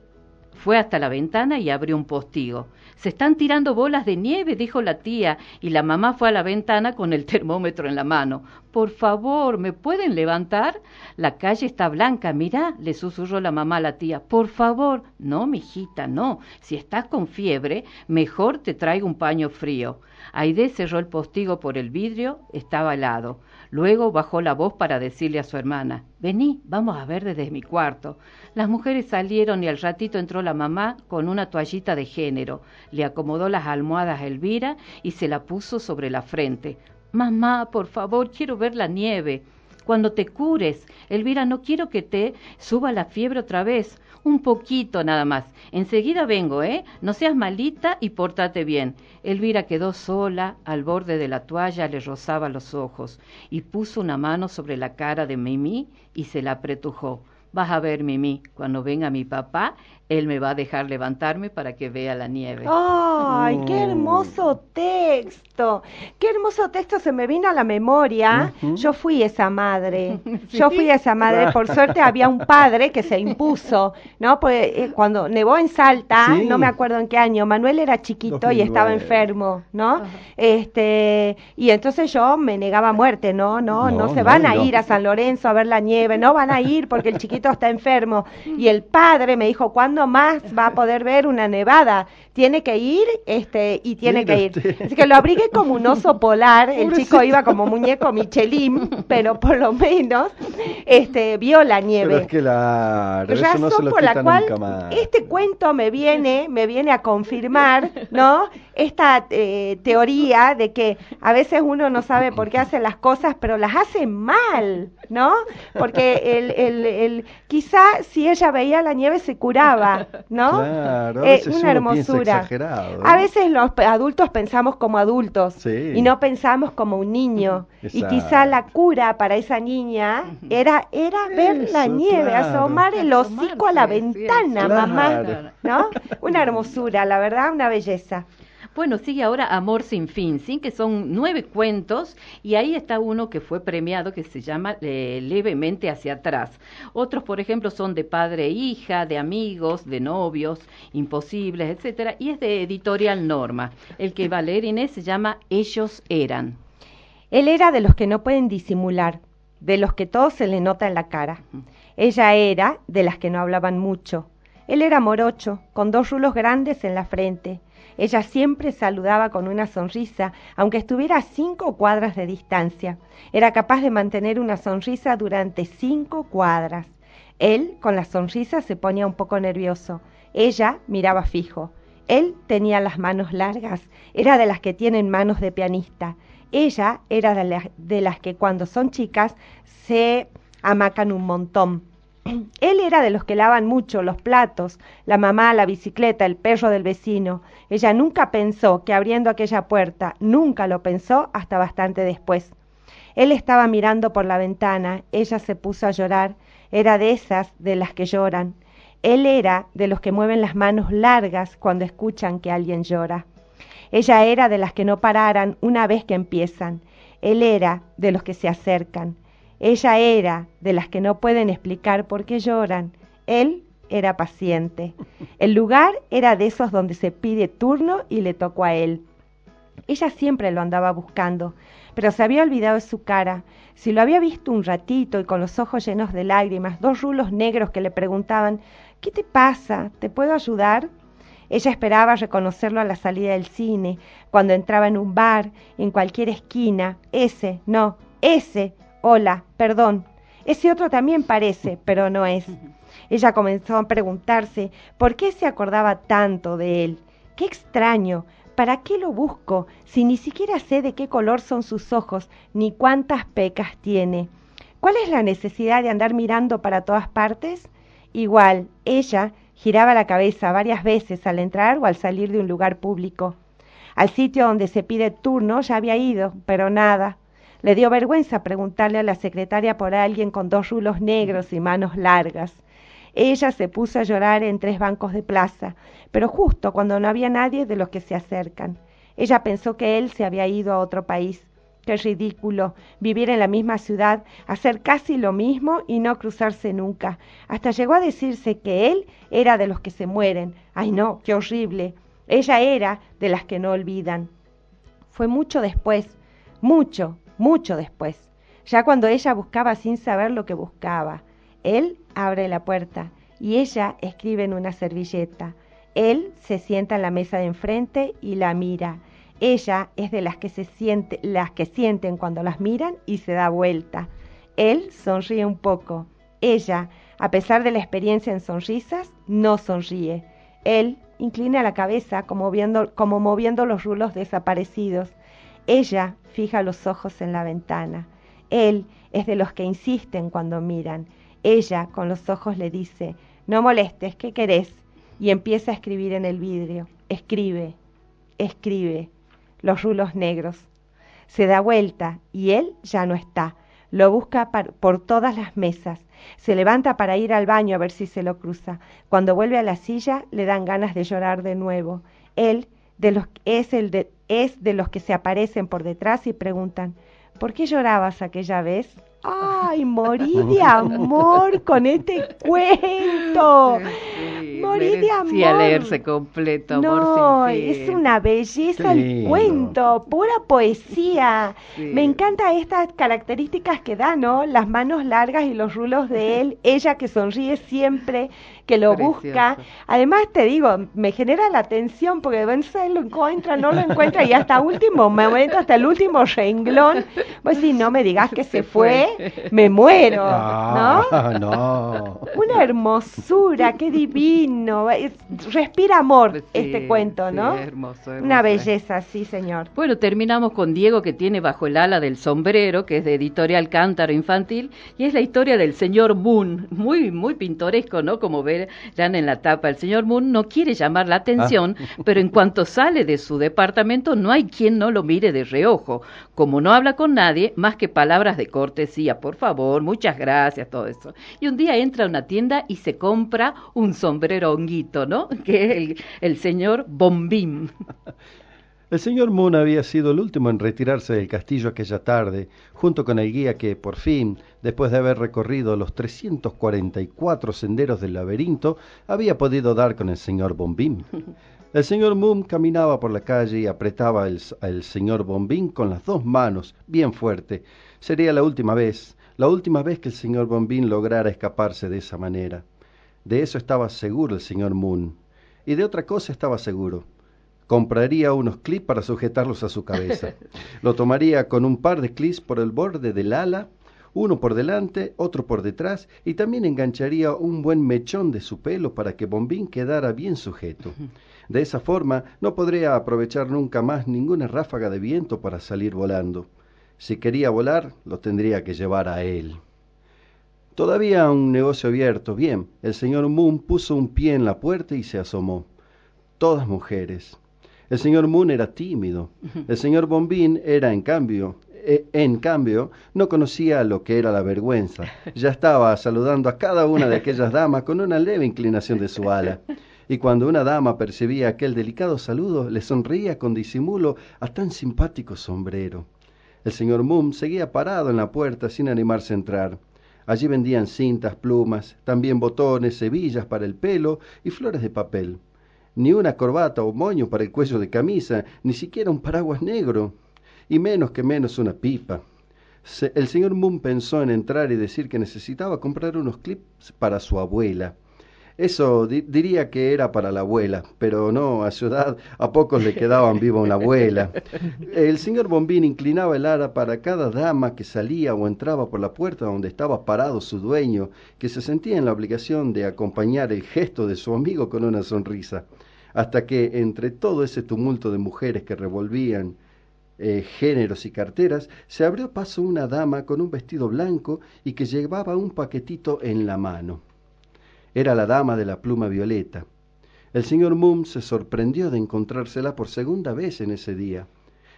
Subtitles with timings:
[0.61, 2.69] fue hasta la ventana y abrió un postigo.
[2.97, 6.43] Se están tirando bolas de nieve, dijo la tía, y la mamá fue a la
[6.43, 8.43] ventana con el termómetro en la mano.
[8.71, 10.83] Por favor, ¿me pueden levantar?
[11.17, 14.21] La calle está blanca, mirá, le susurró la mamá a la tía.
[14.21, 15.03] Por favor.
[15.19, 16.41] No, mijita, no.
[16.61, 20.01] Si estás con fiebre, mejor te traigo un paño frío.
[20.33, 23.41] Aide cerró el postigo por el vidrio, estaba helado.
[23.71, 27.63] Luego bajó la voz para decirle a su hermana, Vení, vamos a ver desde mi
[27.63, 28.19] cuarto.
[28.55, 32.63] Las mujeres salieron y al ratito entró la mamá con una toallita de género.
[32.91, 36.79] Le acomodó las almohadas a Elvira y se la puso sobre la frente.
[37.13, 39.43] Mamá, por favor, quiero ver la nieve.
[39.91, 44.01] Cuando te cures, Elvira, no quiero que te suba la fiebre otra vez.
[44.23, 45.53] Un poquito nada más.
[45.73, 46.85] Enseguida vengo, ¿eh?
[47.01, 48.95] No seas malita y pórtate bien.
[49.25, 53.19] Elvira quedó sola, al borde de la toalla le rozaba los ojos,
[53.51, 57.25] y puso una mano sobre la cara de Mimi y se la apretujó.
[57.51, 59.75] Vas a ver, Mimi, cuando venga mi papá,
[60.11, 62.65] él me va a dejar levantarme para que vea la nieve.
[62.69, 63.91] ¡Ay, qué mm.
[63.91, 65.85] hermoso texto!
[66.19, 68.53] ¡Qué hermoso texto se me vino a la memoria!
[68.75, 70.19] Yo fui esa madre.
[70.51, 71.53] Yo fui esa madre.
[71.53, 74.41] Por suerte había un padre que se impuso, ¿no?
[74.41, 78.51] Pues eh, cuando nevó en Salta, no me acuerdo en qué año, Manuel era chiquito
[78.51, 80.03] y estaba enfermo, ¿no?
[80.37, 83.61] Este, y entonces yo me negaba a muerte, ¿no?
[83.61, 86.51] No, no, se van a ir a San Lorenzo a ver la nieve, no van
[86.51, 88.25] a ir porque el chiquito está enfermo.
[88.61, 92.07] Y el padre me dijo, ¿cuándo más va a poder ver una nevada.
[92.33, 94.77] Tiene que ir este y tiene que ir.
[94.85, 96.71] Así que lo abrigué como un oso polar.
[96.71, 100.33] El chico iba como muñeco Michelin, pero por lo menos
[100.87, 102.09] este vio la nieve.
[102.09, 104.45] Pero es que la razón por la cual
[104.91, 108.49] este cuento me viene me viene a confirmar, ¿no?
[108.75, 113.37] Esta eh, teoría de que a veces uno no sabe por qué hace las cosas,
[113.39, 115.33] pero las hace mal, ¿no?
[115.79, 119.90] Porque el, el, el, quizá si ella veía la nieve se curaba
[120.29, 120.51] ¿no?
[120.51, 122.47] Claro, a eh, una hermosura.
[123.05, 127.67] A veces los adultos pensamos como adultos y no pensamos como un niño.
[127.83, 133.67] Y quizá la cura para esa niña era, era ver la nieve, asomar el hocico
[133.67, 135.53] a la ventana, mamá.
[135.63, 135.89] ¿No?
[136.21, 138.25] Una hermosura, la verdad, una belleza.
[138.73, 140.59] Bueno, sigue ahora Amor sin fin, ¿sí?
[140.59, 145.19] que son nueve cuentos y ahí está uno que fue premiado que se llama eh,
[145.21, 146.57] Levemente hacia atrás.
[146.93, 150.61] Otros, por ejemplo, son de padre e hija, de amigos, de novios,
[150.93, 153.73] imposibles, etcétera, y es de editorial Norma.
[153.99, 156.57] El que va a leer Inés se llama Ellos eran.
[157.33, 159.19] Él era de los que no pueden disimular,
[159.59, 161.43] de los que todo se le nota en la cara.
[161.97, 164.27] Ella era de las que no hablaban mucho.
[164.69, 167.59] Él era morocho, con dos rulos grandes en la frente
[168.01, 172.97] ella siempre saludaba con una sonrisa, aunque estuviera a cinco cuadras de distancia.
[173.31, 176.87] Era capaz de mantener una sonrisa durante cinco cuadras.
[177.39, 180.01] Él, con la sonrisa, se ponía un poco nervioso.
[180.33, 181.73] Ella miraba fijo.
[182.09, 183.83] Él tenía las manos largas,
[184.15, 186.17] era de las que tienen manos de pianista.
[186.53, 189.37] Ella era de, de las que cuando son chicas
[189.85, 190.27] se
[190.63, 191.90] amacan un montón.
[192.61, 196.71] Él era de los que lavan mucho los platos, la mamá, la bicicleta, el perro
[196.71, 197.43] del vecino.
[197.69, 202.53] Ella nunca pensó que abriendo aquella puerta, nunca lo pensó hasta bastante después.
[203.15, 206.37] Él estaba mirando por la ventana, ella se puso a llorar,
[206.71, 208.55] era de esas de las que lloran.
[209.03, 213.27] Él era de los que mueven las manos largas cuando escuchan que alguien llora.
[213.93, 216.81] Ella era de las que no pararan una vez que empiezan.
[217.23, 219.17] Él era de los que se acercan.
[219.61, 222.93] Ella era de las que no pueden explicar por qué lloran.
[223.27, 224.95] Él era paciente.
[225.39, 229.03] El lugar era de esos donde se pide turno y le tocó a él.
[229.87, 231.55] Ella siempre lo andaba buscando,
[231.95, 233.45] pero se había olvidado de su cara.
[233.75, 237.31] Si lo había visto un ratito y con los ojos llenos de lágrimas, dos rulos
[237.31, 238.61] negros que le preguntaban
[239.03, 239.91] ¿Qué te pasa?
[239.99, 240.89] ¿Te puedo ayudar?
[241.51, 243.99] Ella esperaba reconocerlo a la salida del cine,
[244.31, 246.97] cuando entraba en un bar, en cualquier esquina.
[247.13, 250.05] Ese, no, ese Hola, perdón.
[250.45, 252.45] Ese otro también parece, pero no es.
[253.09, 256.99] Ella comenzó a preguntarse por qué se acordaba tanto de él.
[257.35, 258.27] Qué extraño.
[258.57, 262.73] ¿Para qué lo busco si ni siquiera sé de qué color son sus ojos ni
[262.73, 264.29] cuántas pecas tiene?
[264.81, 267.71] ¿Cuál es la necesidad de andar mirando para todas partes?
[268.13, 272.81] Igual, ella giraba la cabeza varias veces al entrar o al salir de un lugar
[272.81, 273.35] público.
[273.95, 277.17] Al sitio donde se pide turno ya había ido, pero nada.
[277.63, 281.97] Le dio vergüenza preguntarle a la secretaria por alguien con dos rulos negros y manos
[281.97, 282.53] largas.
[283.15, 285.75] Ella se puso a llorar en tres bancos de plaza,
[286.11, 288.79] pero justo cuando no había nadie de los que se acercan.
[289.17, 291.45] Ella pensó que él se había ido a otro país.
[291.85, 297.19] Qué ridículo vivir en la misma ciudad, hacer casi lo mismo y no cruzarse nunca.
[297.49, 300.55] Hasta llegó a decirse que él era de los que se mueren.
[300.75, 301.95] Ay no, qué horrible.
[302.29, 304.29] Ella era de las que no olvidan.
[305.11, 306.17] Fue mucho después,
[306.61, 308.31] mucho, mucho después,
[308.67, 311.23] ya cuando ella buscaba sin saber lo que buscaba.
[311.65, 313.11] Él abre la puerta
[313.41, 315.55] y ella escribe en una servilleta.
[315.95, 318.99] Él se sienta en la mesa de enfrente y la mira.
[319.41, 323.33] Ella es de las que se siente, las que sienten cuando las miran y se
[323.33, 324.09] da vuelta.
[324.59, 326.07] Él sonríe un poco.
[326.43, 330.25] Ella, a pesar de la experiencia en sonrisas, no sonríe.
[330.65, 332.53] Él inclina la cabeza como,
[332.95, 335.11] como moviendo los rulos desaparecidos.
[335.67, 338.07] Ella fija los ojos en la ventana.
[338.51, 341.07] Él es de los que insisten cuando miran.
[341.43, 343.15] Ella con los ojos le dice,
[343.47, 344.75] no molestes, ¿qué querés?
[345.19, 346.89] Y empieza a escribir en el vidrio.
[347.09, 347.75] Escribe,
[348.39, 349.11] escribe,
[349.61, 350.67] los rulos negros.
[351.27, 353.55] Se da vuelta y él ya no está.
[353.91, 356.01] Lo busca por todas las mesas.
[356.37, 358.79] Se levanta para ir al baño a ver si se lo cruza.
[359.09, 362.03] Cuando vuelve a la silla le dan ganas de llorar de nuevo.
[362.37, 366.33] Él de los, es, el de, es de los que se aparecen por detrás y
[366.33, 366.95] preguntan,
[367.41, 368.95] ¿por qué llorabas aquella vez?
[369.23, 373.79] ¡Ay, morí de amor con este cuento!
[374.61, 375.33] morí de amor.
[375.33, 381.55] leerse completo, amor No, es una belleza el cuento, pura poesía.
[381.77, 384.47] Me encantan estas características que da, ¿no?
[384.47, 388.31] Las manos largas y los rulos de él, ella que sonríe siempre,
[388.67, 389.57] que lo busca.
[389.87, 394.33] Además, te digo, me genera la atención porque Benza lo encuentra, no lo encuentra y
[394.33, 397.05] hasta último momento, hasta el último renglón,
[397.43, 399.09] pues si no me digas que se fue,
[399.51, 401.39] me muero, ¿no?
[401.39, 402.21] No.
[402.35, 404.89] Una hermosura, qué divino.
[405.53, 407.57] respira amor este cuento, ¿no?
[407.57, 409.69] hermoso, Una belleza, sí, señor.
[409.75, 413.69] Bueno, terminamos con Diego que tiene bajo el ala del sombrero, que es de editorial
[413.69, 418.19] Cántaro Infantil, y es la historia del señor Moon, muy, muy pintoresco, ¿no?
[418.19, 422.03] Como verán en la tapa, el señor Moon no quiere llamar la atención, ah.
[422.05, 426.03] pero en cuanto sale de su departamento no hay quien no lo mire de reojo.
[426.35, 430.87] Como no habla con nadie, más que palabras de cortesía, por favor, muchas gracias, todo
[430.87, 431.15] eso.
[431.41, 435.29] Y un día entra a una tienda y se compra un sombrero honguito, ¿no?
[435.45, 437.71] Que es el, el señor Bombín.
[438.91, 443.21] El señor Moon había sido el último en retirarse del castillo aquella tarde, junto con
[443.21, 449.39] el guía que, por fin, después de haber recorrido los 344 senderos del laberinto, había
[449.39, 451.05] podido dar con el señor Bombín.
[451.73, 456.25] El señor Moon caminaba por la calle y apretaba al señor Bombín con las dos
[456.25, 457.63] manos, bien fuerte.
[458.01, 462.19] Sería la última vez, la última vez que el señor Bombín lograra escaparse de esa
[462.19, 462.65] manera.
[463.25, 465.17] De eso estaba seguro el señor Moon.
[465.65, 467.05] Y de otra cosa estaba seguro
[467.71, 470.35] compraría unos clips para sujetarlos a su cabeza.
[470.83, 473.69] Lo tomaría con un par de clips por el borde del ala,
[474.13, 478.93] uno por delante, otro por detrás, y también engancharía un buen mechón de su pelo
[478.97, 480.93] para que Bombín quedara bien sujeto.
[481.49, 486.49] De esa forma no podría aprovechar nunca más ninguna ráfaga de viento para salir volando.
[487.01, 489.57] Si quería volar, lo tendría que llevar a él.
[490.75, 492.35] Todavía un negocio abierto.
[492.35, 495.65] Bien, el señor Moon puso un pie en la puerta y se asomó.
[496.37, 497.39] Todas mujeres.
[497.89, 499.31] El señor Moon era tímido.
[499.67, 504.43] El señor Bombín era, en cambio, e, en cambio, no conocía lo que era la
[504.43, 505.05] vergüenza.
[505.35, 509.31] Ya estaba saludando a cada una de aquellas damas con una leve inclinación de su
[509.31, 509.61] ala.
[510.07, 515.35] Y cuando una dama percibía aquel delicado saludo, le sonreía con disimulo a tan simpático
[515.35, 516.05] sombrero.
[516.65, 519.79] El señor Moon seguía parado en la puerta sin animarse a entrar.
[520.27, 525.39] Allí vendían cintas, plumas, también botones, hebillas para el pelo y flores de papel
[525.95, 530.15] ni una corbata o moño para el cuello de camisa, ni siquiera un paraguas negro,
[530.69, 532.23] y menos que menos una pipa.
[533.15, 537.39] el señor Moon pensó en entrar y decir que necesitaba comprar unos clips para su
[537.39, 537.97] abuela.
[538.61, 542.95] Eso diría que era para la abuela, pero no, a su edad a pocos le
[542.95, 544.31] quedaban viva una abuela.
[544.93, 549.15] El señor Bombín inclinaba el ara para cada dama que salía o entraba por la
[549.15, 551.09] puerta donde estaba parado su dueño,
[551.39, 555.03] que se sentía en la obligación de acompañar el gesto de su amigo con una
[555.03, 555.65] sonrisa.
[556.13, 559.57] hasta que entre todo ese tumulto de mujeres que revolvían
[560.19, 564.85] eh, géneros y carteras, se abrió paso una dama con un vestido blanco y que
[564.85, 567.01] llevaba un paquetito en la mano.
[567.93, 569.67] Era la dama de la pluma violeta.
[570.33, 574.29] El señor Moon se sorprendió de encontrársela por segunda vez en ese día.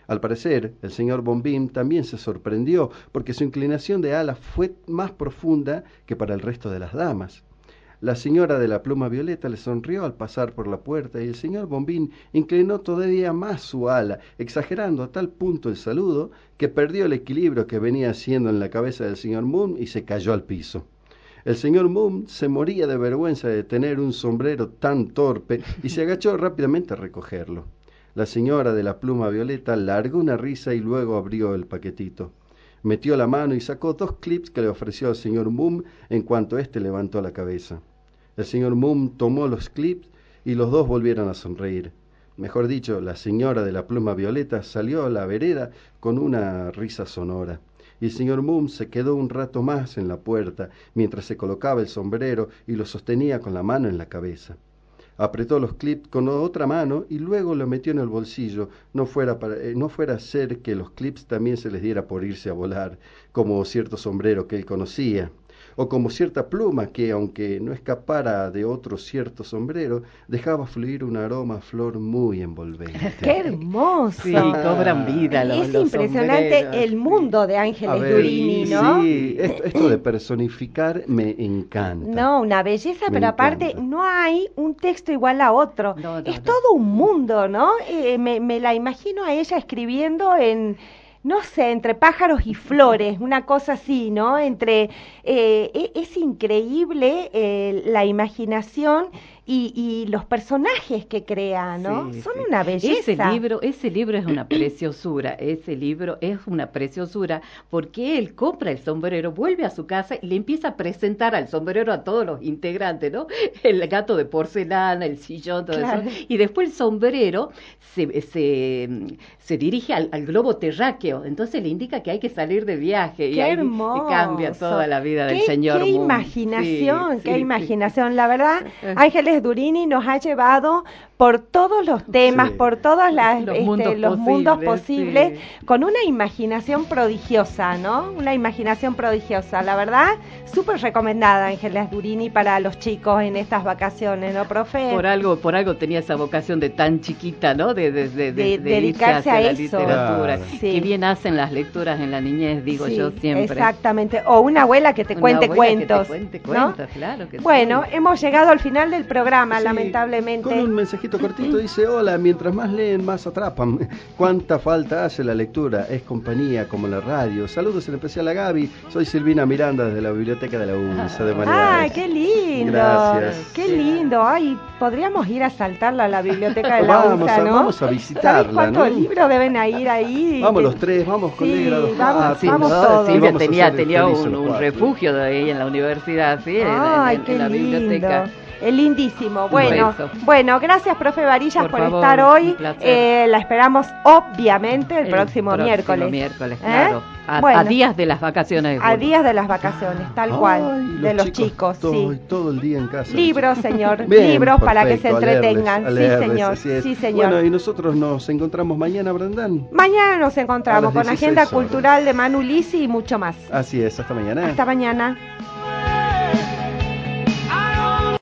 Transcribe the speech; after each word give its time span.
Al 0.07 0.19
parecer, 0.19 0.73
el 0.81 0.91
señor 0.91 1.21
Bombim 1.21 1.69
también 1.69 2.05
se 2.05 2.17
sorprendió 2.17 2.91
porque 3.13 3.35
su 3.35 3.45
inclinación 3.45 4.01
de 4.01 4.15
ala 4.15 4.35
fue 4.35 4.75
más 4.87 5.11
profunda 5.11 5.85
que 6.07 6.17
para 6.17 6.33
el 6.33 6.41
resto 6.41 6.71
de 6.71 6.79
las 6.79 6.95
damas. 6.95 7.45
La 8.01 8.17
señora 8.17 8.59
de 8.59 8.67
la 8.67 8.83
pluma 8.83 9.11
violeta 9.11 9.51
le 9.51 9.59
sonrió 9.59 10.07
al 10.07 10.15
pasar 10.15 10.55
por 10.55 10.67
la 10.67 10.79
puerta 10.79 11.23
y 11.23 11.29
el 11.29 11.35
señor 11.35 11.67
Bombín 11.67 12.13
inclinó 12.33 12.81
todavía 12.81 13.35
más 13.35 13.61
su 13.61 13.91
ala, 13.91 14.21
exagerando 14.39 15.03
a 15.03 15.13
tal 15.13 15.29
punto 15.29 15.69
el 15.69 15.77
saludo 15.77 16.31
que 16.57 16.71
perdió 16.71 17.05
el 17.05 17.13
equilibrio 17.13 17.67
que 17.67 17.79
venía 17.79 18.11
haciendo 18.11 18.49
en 18.49 18.59
la 18.59 18.71
cabeza 18.71 19.05
del 19.05 19.19
señor 19.19 19.45
Moon 19.45 19.77
y 19.79 19.87
se 19.87 20.05
cayó 20.07 20.33
al 20.33 20.45
piso. 20.45 20.87
El 21.45 21.57
señor 21.57 21.89
Moon 21.89 22.29
se 22.29 22.47
moría 22.47 22.87
de 22.87 22.97
vergüenza 22.97 23.49
de 23.49 23.65
tener 23.65 23.99
un 23.99 24.13
sombrero 24.13 24.69
tan 24.69 25.09
torpe 25.09 25.61
y 25.83 25.89
se 25.89 26.03
agachó 26.03 26.37
rápidamente 26.37 26.95
a 26.95 26.97
recogerlo. 26.97 27.65
La 28.15 28.27
señora 28.27 28.73
de 28.73 28.85
la 28.85 29.01
pluma 29.01 29.29
violeta 29.29 29.75
largó 29.75 30.19
una 30.19 30.37
risa 30.37 30.73
y 30.73 30.79
luego 30.79 31.17
abrió 31.17 31.57
el 31.57 31.67
paquetito. 31.67 32.31
Metió 32.85 33.17
la 33.17 33.27
mano 33.27 33.57
y 33.57 33.61
sacó 33.61 33.95
dos 33.95 34.19
clips 34.21 34.51
que 34.51 34.61
le 34.61 34.69
ofreció 34.69 35.09
al 35.09 35.17
señor 35.17 35.51
Moon 35.51 35.85
en 36.11 36.23
cuanto 36.23 36.59
éste 36.59 36.79
levantó 36.79 37.21
la 37.21 37.33
cabeza. 37.33 37.81
El 38.37 38.45
señor 38.45 38.77
Moon 38.77 39.17
tomó 39.17 39.49
los 39.49 39.69
clips 39.69 40.09
y 40.45 40.55
los 40.55 40.71
dos 40.71 40.87
volvieron 40.87 41.29
a 41.29 41.35
sonreír. 41.35 41.91
Mejor 42.37 42.69
dicho, 42.69 43.01
la 43.01 43.17
señora 43.17 43.65
de 43.65 43.73
la 43.73 43.89
pluma 43.89 44.15
violeta 44.15 44.63
salió 44.63 45.05
a 45.05 45.11
la 45.11 45.27
vereda 45.27 45.71
con 45.99 46.19
una 46.19 46.71
risa 46.71 47.05
sonora. 47.05 47.61
Y 48.03 48.07
el 48.07 48.11
señor 48.11 48.43
Moon 48.43 48.69
se 48.69 48.89
quedó 48.89 49.15
un 49.15 49.29
rato 49.29 49.63
más 49.63 49.97
en 49.97 50.09
la 50.09 50.19
puerta 50.19 50.71
mientras 50.93 51.25
se 51.25 51.37
colocaba 51.37 51.81
el 51.81 51.87
sombrero 51.87 52.49
y 52.67 52.75
lo 52.75 52.85
sostenía 52.85 53.39
con 53.39 53.55
la 53.55 53.63
mano 53.63 53.89
en 53.89 53.97
la 53.97 54.09
cabeza. 54.09 54.57
Apretó 55.19 55.61
los 55.61 55.75
clips 55.75 56.09
con 56.09 56.27
otra 56.27 56.67
mano 56.67 57.05
y 57.09 57.21
luego 57.21 57.55
lo 57.55 57.65
metió 57.69 57.93
en 57.93 58.01
el 58.01 58.09
bolsillo, 58.09 58.71
no 58.93 59.07
fuera, 59.07 59.39
eh, 59.57 59.75
no 59.77 59.89
fuera 59.89 60.15
a 60.15 60.19
ser 60.19 60.63
que 60.63 60.75
los 60.75 60.91
clips 60.91 61.27
también 61.27 61.57
se 61.57 61.71
les 61.71 61.81
diera 61.81 62.09
por 62.09 62.25
irse 62.25 62.51
a 62.51 62.55
volar, 62.55 62.99
como 63.31 63.65
cierto 63.65 63.97
sombrero 63.97 64.49
que 64.49 64.57
él 64.57 64.67
conocía 64.67 65.31
o 65.77 65.89
como 65.89 66.11
cierta 66.11 66.49
pluma 66.49 66.87
que, 66.87 67.11
aunque 67.11 67.61
no 67.61 67.73
escapara 67.73 68.51
de 68.51 68.65
otro 68.65 68.97
cierto 68.99 69.45
sombrero, 69.45 70.03
dejaba 70.29 70.67
fluir 70.67 71.05
un 71.05 71.17
aroma 71.17 71.57
a 71.57 71.61
flor 71.61 71.99
muy 71.99 72.43
envolvente. 72.43 73.15
¡Qué 73.23 73.39
hermoso! 73.39 74.23
Sí, 74.23 74.33
cobran 74.33 75.07
vida 75.07 75.45
los, 75.45 75.69
Es 75.69 75.75
impresionante 75.75 76.85
el 76.85 76.97
mundo 76.97 77.47
de 77.47 77.59
Ángeles 77.59 78.15
Durini, 78.15 78.65
¿no? 78.65 79.03
Sí, 79.03 79.37
esto, 79.39 79.89
de 79.89 79.99
personificar 79.99 81.05
me 81.07 81.35
encanta. 81.39 82.09
No, 82.09 82.41
una 82.41 82.63
belleza, 82.63 83.07
pero 83.11 83.27
aparte 83.29 83.75
no 83.75 84.03
hay 84.03 84.49
un 84.57 84.75
texto 84.75 85.13
igual 85.13 85.41
a 85.41 85.53
otro. 85.53 85.95
es 86.25 86.43
todo 86.43 86.73
un 86.75 86.87
mundo, 86.87 87.49
¿no? 87.49 87.73
Eh, 87.89 88.19
me, 88.19 88.41
me 88.41 88.61
la 88.61 88.75
imagino 88.75 89.25
a 89.25 89.33
ella 89.33 89.57
escribiendo 89.57 90.37
en 90.37 90.77
no 91.25 91.43
sé, 91.43 91.71
entre 91.71 91.95
pájaros 91.95 92.47
y 92.47 92.55
flores, 92.55 93.19
una 93.21 93.47
cosa 93.47 93.75
así, 93.75 94.11
¿no? 94.11 94.39
Entre, 94.39 94.91
eh, 95.25 95.71
e, 95.75 95.93
es 95.95 96.17
increíble 96.17 97.31
eh, 97.33 97.83
la 97.87 98.05
imaginación 98.05 99.07
y, 99.45 100.07
los 100.09 100.25
personajes 100.25 101.07
que 101.07 101.25
crea, 101.25 101.77
¿no? 101.77 102.13
Son 102.23 102.33
una 102.47 102.63
belleza. 102.63 103.13
Ese 103.13 103.33
libro, 103.33 103.61
ese 103.63 103.91
libro 103.91 104.17
es 104.17 104.25
una 104.25 104.47
preciosura, 104.49 105.31
ese 105.31 105.75
libro 105.75 106.19
es 106.21 106.39
una 106.47 106.71
preciosura 106.71 107.43
porque 107.69 108.19
él 108.19 108.35
compra 108.35 108.71
el 108.71 108.79
sombrero, 108.79 109.33
vuelve 109.33 109.65
a 109.65 109.71
su 109.71 109.87
casa 109.87 110.17
y 110.21 110.27
le 110.27 110.37
empieza 110.37 110.69
a 110.69 110.77
presentar 110.77 111.35
al 111.35 111.49
sombrero 111.49 111.93
a 111.93 112.05
todos 112.05 112.25
los 112.25 112.43
integrantes, 112.43 113.13
¿no? 113.13 113.27
El 113.63 113.87
gato 113.89 114.17
de 114.17 114.25
porcelana, 114.25 115.07
el 115.07 115.19
sillón, 115.19 115.67
todo 115.67 115.79
eso. 115.79 116.03
Y 116.29 116.37
después 116.37 116.69
el 116.69 116.75
sombrero 116.75 117.51
se, 117.95 118.21
se, 118.23 118.89
se 119.39 119.59
dirige 119.59 119.93
al, 119.93 120.09
globo 120.27 120.57
terráqueo, 120.57 121.25
entonces 121.25 121.63
le 121.63 121.69
indica 121.69 122.03
que 122.03 122.11
hay 122.11 122.19
que 122.19 122.29
salir 122.29 122.65
de 122.65 122.77
viaje 122.77 123.29
y 123.29 123.41
ahí 123.41 123.57
cambia 124.09 124.53
toda 124.53 124.87
la 124.87 125.01
vida 125.01 125.27
del 125.27 125.43
señor. 125.43 125.83
Qué 125.83 125.89
imaginación, 125.89 127.21
qué 127.21 127.39
imaginación. 127.39 128.17
La 128.17 128.29
verdad, 128.29 128.65
Ángeles 128.97 129.32
Durini 129.41 129.87
nos 129.87 130.07
ha 130.07 130.19
llevado 130.19 130.85
por 131.23 131.39
todos 131.39 131.87
los 131.87 132.05
temas, 132.05 132.51
por 132.51 132.79
todos 132.79 133.13
las, 133.13 133.45
los, 133.45 133.57
este, 133.57 134.09
mundos, 134.17 134.59
posibles, 134.65 135.39
con 135.65 135.85
una 135.85 136.03
imaginación 136.05 136.85
prodigiosa, 136.87 137.79
¿no? 137.79 138.11
Una 138.11 138.35
imaginación 138.35 138.97
prodigiosa. 138.97 139.63
La 139.63 139.77
verdad, 139.77 140.17
súper 140.53 140.81
recomendada 140.81 141.47
Ángeles 141.47 141.93
Durini 141.93 142.29
para 142.29 142.59
los 142.59 142.77
chicos 142.81 143.23
en 143.23 143.37
estas 143.37 143.63
vacaciones, 143.63 144.35
¿no, 144.35 144.47
profe? 144.47 144.91
Por 144.93 145.07
algo, 145.07 145.37
por 145.37 145.55
algo 145.55 145.77
tenía 145.77 146.01
esa 146.01 146.17
vocación 146.17 146.59
de 146.59 146.71
tan 146.71 147.01
chiquita, 147.01 147.55
¿no? 147.55 147.73
De, 147.73 147.93
dedicarse 147.93 149.31
a, 149.31 149.41
la 149.41 149.53
literatura. 149.53 150.41
Qué 150.61 150.81
bien 150.81 151.05
hacen 151.05 151.37
las 151.37 151.53
lecturas 151.53 152.01
en 152.01 152.11
la 152.11 152.21
niñez, 152.21 152.65
digo 152.65 152.89
yo 152.89 153.13
siempre. 153.13 153.45
Exactamente. 153.45 154.25
O 154.27 154.41
una 154.41 154.63
abuela 154.63 154.93
que 154.93 155.05
te 155.05 155.15
cuente 155.15 155.49
cuentos. 155.49 156.09
cuente 156.09 156.41
cuentos, 156.41 156.89
claro 156.93 157.29
que 157.29 157.39
Bueno, 157.39 157.85
hemos 157.93 158.21
llegado 158.21 158.51
al 158.51 158.59
final 158.59 158.91
del 158.91 159.05
programa, 159.05 159.22
lamentablemente. 159.61 160.49
Con 160.49 160.59
un 160.59 160.75
mensajito 160.75 161.19
cortito 161.19 161.57
dice, 161.57 161.87
hola, 161.87 162.19
mientras 162.19 162.55
más 162.55 162.71
leen, 162.73 163.05
más 163.05 163.27
atrapan. 163.27 163.89
¿Cuánta 164.17 164.59
falta 164.59 165.05
hace 165.05 165.25
la 165.25 165.35
lectura? 165.35 165.87
Es 165.89 166.03
compañía 166.03 166.69
como 166.69 166.89
la 166.89 167.01
radio. 167.01 167.49
Saludos 167.49 167.89
en 167.89 167.95
especial 167.95 168.29
a 168.29 168.33
Gaby. 168.33 168.71
Soy 168.91 169.05
Silvina 169.05 169.47
Miranda 169.47 169.87
desde 169.87 170.01
la 170.01 170.11
Biblioteca 170.13 170.59
de 170.59 170.67
la 170.67 170.75
UNSA 170.75 171.25
de 171.25 171.35
Manera. 171.35 171.81
¡Ay, 171.81 171.91
qué 171.91 172.09
lindo! 172.09 172.73
Gracias. 172.73 173.37
¡Qué 173.55 173.69
lindo! 173.69 174.23
Ay, 174.23 174.59
podríamos 174.79 175.27
ir 175.29 175.43
a 175.45 175.51
saltarla 175.51 176.05
a 176.05 176.09
la 176.09 176.23
Biblioteca 176.23 176.77
de 176.77 176.83
la 176.83 176.97
vamos 176.97 177.21
UNSA, 177.23 177.45
¿no? 177.45 177.55
Vamos 177.55 177.83
a 177.83 177.87
visitarla, 177.87 178.53
¿Cuántos 178.53 178.91
libros 178.91 179.29
deben 179.29 179.57
ir 179.57 179.89
ahí? 179.89 180.41
Vamos 180.43 180.63
los 180.63 180.77
tres, 180.77 181.07
vamos 181.07 181.33
con 181.33 181.47
sí, 181.47 181.71
vamos, 181.71 182.41
vamos 182.43 182.71
todos. 182.71 183.07
Silvia 183.07 183.33
tenía, 183.33 183.73
tenía 183.73 184.07
un, 184.07 184.35
un 184.35 184.59
refugio 184.59 185.13
de 185.15 185.23
ahí 185.23 185.51
en 185.51 185.59
la 185.59 185.67
universidad, 185.67 186.41
sí, 186.45 186.59
Ay, 186.65 187.17
en, 187.17 187.25
qué 187.25 187.39
la 187.39 187.49
lindo. 187.49 187.79
biblioteca. 187.79 188.31
Es 188.63 188.73
lindísimo. 188.73 189.49
Bueno, 189.49 189.93
bueno, 190.25 190.61
gracias, 190.61 190.97
profe 190.97 191.25
Varillas, 191.25 191.67
por, 191.67 191.81
estar 191.81 192.21
hoy. 192.21 192.57
Eh, 192.81 193.27
la 193.29 193.39
esperamos, 193.39 193.89
obviamente, 194.05 195.01
el, 195.01 195.09
próximo, 195.09 195.57
miércoles. 195.57 196.09
miércoles, 196.11 196.59
¿Eh? 196.61 196.65
claro. 196.65 197.03
A, 197.27 197.65
días 197.65 197.97
de 197.97 198.07
las 198.07 198.21
vacaciones. 198.21 198.81
a 198.83 198.97
días 198.97 199.25
de 199.25 199.33
las 199.33 199.49
vacaciones, 199.49 200.13
tal 200.15 200.31
cual, 200.39 201.01
de 201.01 201.15
los 201.15 201.33
chicos. 201.33 201.79
todo, 201.79 202.17
todo 202.29 202.51
el 202.51 202.61
día 202.61 202.79
en 202.79 202.87
casa. 202.87 203.13
Libros, 203.15 203.59
señor. 203.59 204.01
libros 204.09 204.61
para 204.61 204.85
que 204.85 204.99
se 204.99 205.09
entretengan. 205.09 205.85
sí, 205.87 206.27
señor. 206.27 206.57
Sí, 206.57 206.95
señor. 206.95 207.31
Bueno, 207.31 207.45
y 207.45 207.51
nosotros 207.51 207.97
nos 207.97 208.29
encontramos 208.29 208.79
mañana, 208.79 209.11
Brandán. 209.11 209.67
Mañana 209.73 210.19
nos 210.19 210.37
encontramos 210.37 210.93
con 210.93 211.09
Agenda 211.09 211.47
Cultural 211.47 212.05
de 212.05 212.13
Manu 212.13 212.43
Lisi 212.43 212.85
y 212.85 212.89
mucho 212.89 213.19
más. 213.19 213.35
Así 213.51 213.83
es, 213.83 213.99
hasta 213.99 214.15
mañana. 214.15 214.47
Hasta 214.47 214.65
mañana. 214.65 215.17